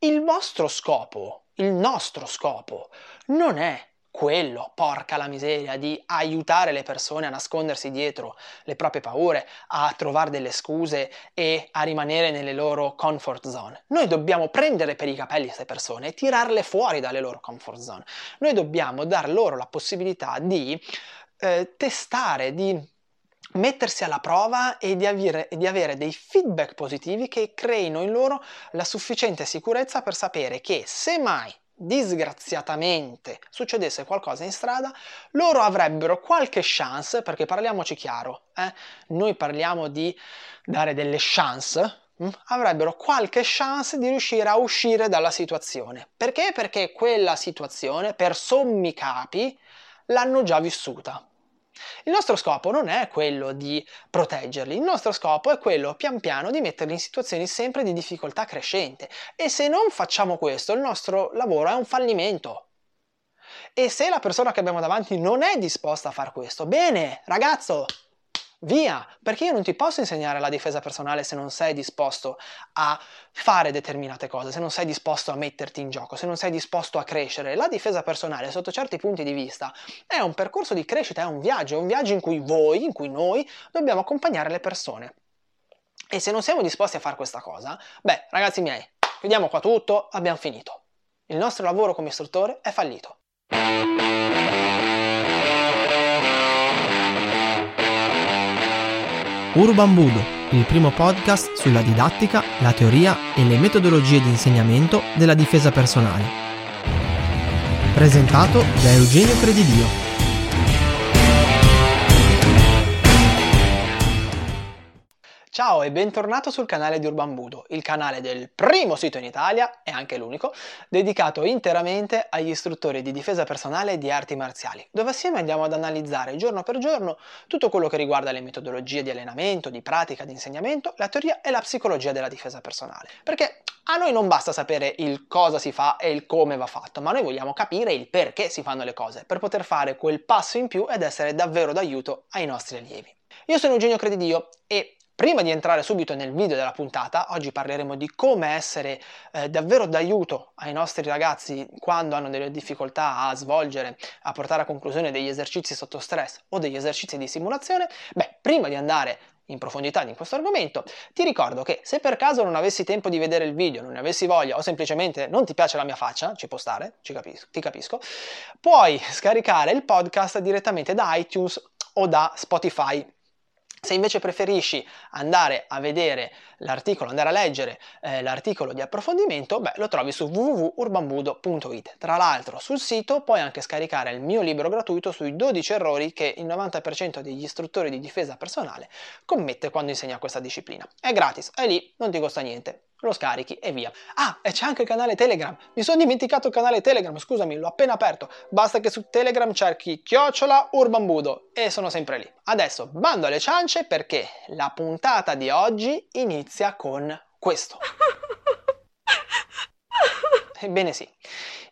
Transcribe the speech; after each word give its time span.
il 0.00 0.22
vostro 0.22 0.68
scopo, 0.68 1.46
il 1.54 1.72
nostro 1.72 2.26
scopo, 2.26 2.90
non 3.26 3.58
è 3.58 3.86
quello, 4.10 4.70
porca 4.74 5.16
la 5.16 5.26
miseria, 5.26 5.76
di 5.76 6.00
aiutare 6.06 6.72
le 6.72 6.82
persone 6.82 7.26
a 7.26 7.30
nascondersi 7.30 7.90
dietro 7.90 8.36
le 8.64 8.76
proprie 8.76 9.00
paure, 9.00 9.46
a 9.68 9.92
trovare 9.96 10.30
delle 10.30 10.52
scuse 10.52 11.10
e 11.34 11.68
a 11.72 11.82
rimanere 11.82 12.30
nelle 12.30 12.52
loro 12.52 12.94
comfort 12.94 13.48
zone. 13.48 13.84
Noi 13.88 14.06
dobbiamo 14.06 14.48
prendere 14.48 14.94
per 14.94 15.08
i 15.08 15.14
capelli 15.14 15.46
queste 15.46 15.64
persone 15.64 16.08
e 16.08 16.14
tirarle 16.14 16.62
fuori 16.62 17.00
dalle 17.00 17.20
loro 17.20 17.40
comfort 17.40 17.80
zone. 17.80 18.04
Noi 18.38 18.52
dobbiamo 18.54 19.04
dar 19.04 19.28
loro 19.28 19.56
la 19.56 19.66
possibilità 19.66 20.38
di 20.40 20.80
eh, 21.38 21.74
testare, 21.76 22.54
di 22.54 22.96
mettersi 23.52 24.04
alla 24.04 24.18
prova 24.18 24.78
e 24.78 24.96
di, 24.96 25.06
avere, 25.06 25.48
di 25.52 25.66
avere 25.66 25.96
dei 25.96 26.12
feedback 26.12 26.74
positivi 26.74 27.28
che 27.28 27.54
creino 27.54 28.02
in 28.02 28.10
loro 28.10 28.42
la 28.72 28.84
sufficiente 28.84 29.44
sicurezza 29.44 30.02
per 30.02 30.14
sapere 30.14 30.60
che 30.60 30.84
se 30.86 31.18
mai 31.18 31.52
disgraziatamente 31.80 33.38
succedesse 33.50 34.04
qualcosa 34.04 34.42
in 34.44 34.50
strada, 34.52 34.92
loro 35.32 35.60
avrebbero 35.60 36.20
qualche 36.20 36.60
chance, 36.62 37.22
perché 37.22 37.46
parliamoci 37.46 37.94
chiaro, 37.94 38.48
eh? 38.56 38.74
noi 39.08 39.36
parliamo 39.36 39.86
di 39.86 40.16
dare 40.64 40.92
delle 40.92 41.18
chance, 41.20 42.00
hm? 42.16 42.28
avrebbero 42.46 42.94
qualche 42.94 43.42
chance 43.44 43.96
di 43.96 44.08
riuscire 44.08 44.48
a 44.48 44.56
uscire 44.56 45.08
dalla 45.08 45.30
situazione. 45.30 46.08
Perché? 46.16 46.50
Perché 46.52 46.90
quella 46.90 47.36
situazione, 47.36 48.12
per 48.12 48.34
sommi 48.34 48.92
capi, 48.92 49.56
l'hanno 50.06 50.42
già 50.42 50.58
vissuta. 50.58 51.27
Il 52.04 52.12
nostro 52.12 52.36
scopo 52.36 52.70
non 52.70 52.88
è 52.88 53.08
quello 53.08 53.52
di 53.52 53.86
proteggerli, 54.10 54.74
il 54.74 54.82
nostro 54.82 55.12
scopo 55.12 55.50
è 55.50 55.58
quello 55.58 55.94
pian 55.94 56.20
piano 56.20 56.50
di 56.50 56.60
metterli 56.60 56.92
in 56.92 56.98
situazioni 56.98 57.46
sempre 57.46 57.82
di 57.82 57.92
difficoltà 57.92 58.44
crescente 58.44 59.08
e 59.36 59.48
se 59.48 59.68
non 59.68 59.90
facciamo 59.90 60.38
questo 60.38 60.72
il 60.72 60.80
nostro 60.80 61.30
lavoro 61.32 61.68
è 61.70 61.74
un 61.74 61.84
fallimento. 61.84 62.64
E 63.72 63.88
se 63.88 64.08
la 64.08 64.18
persona 64.18 64.52
che 64.52 64.60
abbiamo 64.60 64.80
davanti 64.80 65.18
non 65.18 65.42
è 65.42 65.56
disposta 65.58 66.08
a 66.08 66.12
fare 66.12 66.32
questo, 66.32 66.66
bene, 66.66 67.22
ragazzo, 67.26 67.86
Via, 68.62 69.06
perché 69.22 69.44
io 69.44 69.52
non 69.52 69.62
ti 69.62 69.72
posso 69.74 70.00
insegnare 70.00 70.40
la 70.40 70.48
difesa 70.48 70.80
personale 70.80 71.22
se 71.22 71.36
non 71.36 71.48
sei 71.48 71.74
disposto 71.74 72.38
a 72.72 73.00
fare 73.30 73.70
determinate 73.70 74.26
cose, 74.26 74.50
se 74.50 74.58
non 74.58 74.72
sei 74.72 74.84
disposto 74.84 75.30
a 75.30 75.36
metterti 75.36 75.80
in 75.80 75.90
gioco, 75.90 76.16
se 76.16 76.26
non 76.26 76.36
sei 76.36 76.50
disposto 76.50 76.98
a 76.98 77.04
crescere. 77.04 77.54
La 77.54 77.68
difesa 77.68 78.02
personale, 78.02 78.50
sotto 78.50 78.72
certi 78.72 78.96
punti 78.96 79.22
di 79.22 79.32
vista, 79.32 79.72
è 80.08 80.18
un 80.18 80.34
percorso 80.34 80.74
di 80.74 80.84
crescita, 80.84 81.22
è 81.22 81.26
un 81.26 81.38
viaggio, 81.38 81.76
è 81.76 81.78
un 81.78 81.86
viaggio 81.86 82.14
in 82.14 82.20
cui 82.20 82.40
voi, 82.40 82.82
in 82.82 82.92
cui 82.92 83.08
noi 83.08 83.48
dobbiamo 83.70 84.00
accompagnare 84.00 84.50
le 84.50 84.58
persone. 84.58 85.14
E 86.08 86.18
se 86.18 86.32
non 86.32 86.42
siamo 86.42 86.60
disposti 86.60 86.96
a 86.96 87.00
fare 87.00 87.14
questa 87.14 87.40
cosa, 87.40 87.78
beh, 88.02 88.26
ragazzi 88.30 88.60
miei, 88.60 88.84
chiudiamo 89.20 89.48
qua 89.48 89.60
tutto, 89.60 90.08
abbiamo 90.10 90.36
finito. 90.36 90.82
Il 91.26 91.36
nostro 91.36 91.64
lavoro 91.64 91.94
come 91.94 92.08
istruttore 92.08 92.58
è 92.60 92.72
fallito. 92.72 93.18
Urban 99.58 99.92
Budo, 99.92 100.22
il 100.50 100.64
primo 100.66 100.92
podcast 100.92 101.54
sulla 101.56 101.82
didattica, 101.82 102.44
la 102.60 102.72
teoria 102.72 103.34
e 103.34 103.42
le 103.42 103.58
metodologie 103.58 104.20
di 104.20 104.28
insegnamento 104.28 105.02
della 105.16 105.34
difesa 105.34 105.72
personale. 105.72 106.22
Presentato 107.92 108.64
da 108.80 108.92
Eugenio 108.92 109.36
Credidio. 109.40 110.07
Ciao 115.58 115.82
e 115.82 115.90
bentornato 115.90 116.52
sul 116.52 116.66
canale 116.66 117.00
di 117.00 117.06
Urban 117.06 117.34
Budo, 117.34 117.64
il 117.70 117.82
canale 117.82 118.20
del 118.20 118.48
primo 118.48 118.94
sito 118.94 119.18
in 119.18 119.24
Italia, 119.24 119.82
e 119.82 119.90
anche 119.90 120.16
l'unico, 120.16 120.54
dedicato 120.88 121.42
interamente 121.42 122.24
agli 122.30 122.50
istruttori 122.50 123.02
di 123.02 123.10
difesa 123.10 123.42
personale 123.42 123.94
e 123.94 123.98
di 123.98 124.08
arti 124.08 124.36
marziali, 124.36 124.86
dove 124.92 125.10
assieme 125.10 125.40
andiamo 125.40 125.64
ad 125.64 125.72
analizzare 125.72 126.36
giorno 126.36 126.62
per 126.62 126.78
giorno 126.78 127.18
tutto 127.48 127.70
quello 127.70 127.88
che 127.88 127.96
riguarda 127.96 128.30
le 128.30 128.40
metodologie 128.40 129.02
di 129.02 129.10
allenamento, 129.10 129.68
di 129.68 129.82
pratica, 129.82 130.24
di 130.24 130.30
insegnamento, 130.30 130.94
la 130.96 131.08
teoria 131.08 131.40
e 131.40 131.50
la 131.50 131.58
psicologia 131.60 132.12
della 132.12 132.28
difesa 132.28 132.60
personale. 132.60 133.08
Perché 133.24 133.62
a 133.86 133.96
noi 133.96 134.12
non 134.12 134.28
basta 134.28 134.52
sapere 134.52 134.94
il 134.98 135.26
cosa 135.26 135.58
si 135.58 135.72
fa 135.72 135.96
e 135.96 136.12
il 136.12 136.24
come 136.26 136.56
va 136.56 136.68
fatto, 136.68 137.00
ma 137.00 137.10
noi 137.10 137.24
vogliamo 137.24 137.52
capire 137.52 137.92
il 137.92 138.06
perché 138.06 138.48
si 138.48 138.62
fanno 138.62 138.84
le 138.84 138.94
cose, 138.94 139.24
per 139.26 139.40
poter 139.40 139.64
fare 139.64 139.96
quel 139.96 140.22
passo 140.22 140.56
in 140.56 140.68
più 140.68 140.86
ed 140.88 141.02
essere 141.02 141.34
davvero 141.34 141.72
d'aiuto 141.72 142.26
ai 142.30 142.46
nostri 142.46 142.76
allievi. 142.76 143.12
Io 143.46 143.58
sono 143.58 143.72
Eugenio 143.72 143.96
Credidio 143.96 144.50
e 144.66 144.97
Prima 145.18 145.42
di 145.42 145.50
entrare 145.50 145.82
subito 145.82 146.14
nel 146.14 146.32
video 146.32 146.54
della 146.54 146.70
puntata, 146.70 147.26
oggi 147.30 147.50
parleremo 147.50 147.96
di 147.96 148.08
come 148.14 148.50
essere 148.50 149.00
eh, 149.32 149.50
davvero 149.50 149.86
d'aiuto 149.86 150.52
ai 150.54 150.72
nostri 150.72 151.02
ragazzi 151.02 151.66
quando 151.80 152.14
hanno 152.14 152.30
delle 152.30 152.52
difficoltà 152.52 153.22
a 153.22 153.34
svolgere, 153.34 153.98
a 154.22 154.30
portare 154.30 154.62
a 154.62 154.64
conclusione 154.64 155.10
degli 155.10 155.26
esercizi 155.26 155.74
sotto 155.74 155.98
stress 155.98 156.38
o 156.50 156.60
degli 156.60 156.76
esercizi 156.76 157.18
di 157.18 157.26
simulazione. 157.26 157.88
Beh, 158.14 158.36
prima 158.40 158.68
di 158.68 158.76
andare 158.76 159.18
in 159.46 159.58
profondità 159.58 160.04
di 160.04 160.14
questo 160.14 160.36
argomento, 160.36 160.84
ti 161.12 161.24
ricordo 161.24 161.64
che 161.64 161.80
se 161.82 161.98
per 161.98 162.14
caso 162.14 162.44
non 162.44 162.54
avessi 162.54 162.84
tempo 162.84 163.08
di 163.08 163.18
vedere 163.18 163.44
il 163.44 163.56
video, 163.56 163.82
non 163.82 163.94
ne 163.94 163.98
avessi 163.98 164.24
voglia 164.26 164.56
o 164.56 164.62
semplicemente 164.62 165.26
non 165.26 165.44
ti 165.44 165.52
piace 165.52 165.76
la 165.76 165.84
mia 165.84 165.96
faccia, 165.96 166.32
ci 166.36 166.46
può 166.46 166.58
stare, 166.58 166.98
ci 167.00 167.12
capisco, 167.12 167.48
ti 167.50 167.60
capisco, 167.60 168.00
puoi 168.60 168.96
scaricare 169.10 169.72
il 169.72 169.82
podcast 169.82 170.38
direttamente 170.38 170.94
da 170.94 171.12
iTunes 171.16 171.60
o 171.94 172.06
da 172.06 172.32
Spotify 172.36 173.04
se 173.88 173.94
invece 173.94 174.18
preferisci 174.18 174.86
andare 175.12 175.64
a 175.66 175.80
vedere 175.80 176.30
l'articolo, 176.58 177.08
andare 177.08 177.30
a 177.30 177.32
leggere 177.32 177.78
eh, 178.02 178.20
l'articolo 178.20 178.74
di 178.74 178.82
approfondimento, 178.82 179.60
beh, 179.60 179.72
lo 179.76 179.88
trovi 179.88 180.12
su 180.12 180.26
www.urbanbudo.it. 180.26 181.94
Tra 181.96 182.18
l'altro 182.18 182.58
sul 182.58 182.78
sito 182.78 183.22
puoi 183.22 183.40
anche 183.40 183.62
scaricare 183.62 184.10
il 184.10 184.20
mio 184.20 184.42
libro 184.42 184.68
gratuito 184.68 185.10
sui 185.10 185.36
12 185.36 185.72
errori 185.72 186.12
che 186.12 186.34
il 186.36 186.44
90% 186.44 187.20
degli 187.20 187.42
istruttori 187.42 187.88
di 187.88 187.98
difesa 187.98 188.36
personale 188.36 188.90
commette 189.24 189.70
quando 189.70 189.90
insegna 189.90 190.18
questa 190.18 190.40
disciplina. 190.40 190.86
È 191.00 191.10
gratis, 191.14 191.50
è 191.54 191.66
lì, 191.66 191.94
non 191.96 192.10
ti 192.10 192.20
costa 192.20 192.42
niente 192.42 192.87
lo 193.00 193.12
scarichi 193.12 193.54
e 193.54 193.72
via. 193.72 193.92
Ah, 194.14 194.38
e 194.42 194.52
c'è 194.52 194.66
anche 194.66 194.82
il 194.82 194.88
canale 194.88 195.14
Telegram. 195.14 195.56
Mi 195.74 195.82
sono 195.82 195.98
dimenticato 195.98 196.48
il 196.48 196.52
canale 196.52 196.80
Telegram, 196.80 197.16
scusami, 197.16 197.56
l'ho 197.56 197.68
appena 197.68 197.92
aperto. 197.92 198.28
Basta 198.50 198.80
che 198.80 198.90
su 198.90 199.06
Telegram 199.10 199.52
cerchi 199.52 200.02
chiocciola 200.02 200.70
Urban 200.72 201.06
Budo 201.06 201.50
e 201.52 201.70
sono 201.70 201.90
sempre 201.90 202.18
lì. 202.18 202.32
Adesso 202.44 202.88
bando 202.92 203.26
alle 203.26 203.38
ciance 203.40 203.84
perché 203.84 204.26
la 204.48 204.72
puntata 204.74 205.34
di 205.34 205.50
oggi 205.50 206.08
inizia 206.12 206.74
con 206.74 207.18
questo. 207.38 207.78
Ebbene 210.60 210.92
sì, 210.92 211.08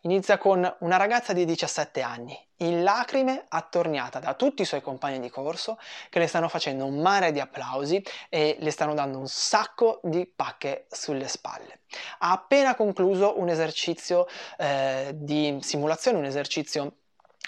inizia 0.02 0.38
con 0.38 0.76
una 0.80 0.96
ragazza 0.96 1.32
di 1.32 1.44
17 1.44 2.02
anni, 2.02 2.38
in 2.58 2.84
lacrime, 2.84 3.44
attorniata 3.48 4.20
da 4.20 4.34
tutti 4.34 4.62
i 4.62 4.64
suoi 4.64 4.80
compagni 4.80 5.18
di 5.18 5.28
corso 5.28 5.76
che 6.08 6.20
le 6.20 6.28
stanno 6.28 6.48
facendo 6.48 6.86
un 6.86 7.00
mare 7.00 7.32
di 7.32 7.40
applausi 7.40 8.00
e 8.28 8.56
le 8.60 8.70
stanno 8.70 8.94
dando 8.94 9.18
un 9.18 9.26
sacco 9.26 10.00
di 10.04 10.24
pacche 10.26 10.86
sulle 10.88 11.26
spalle. 11.26 11.80
Ha 12.18 12.30
appena 12.30 12.76
concluso 12.76 13.40
un 13.40 13.48
esercizio 13.48 14.28
eh, 14.56 15.10
di 15.14 15.58
simulazione, 15.62 16.18
un 16.18 16.24
esercizio 16.24 16.98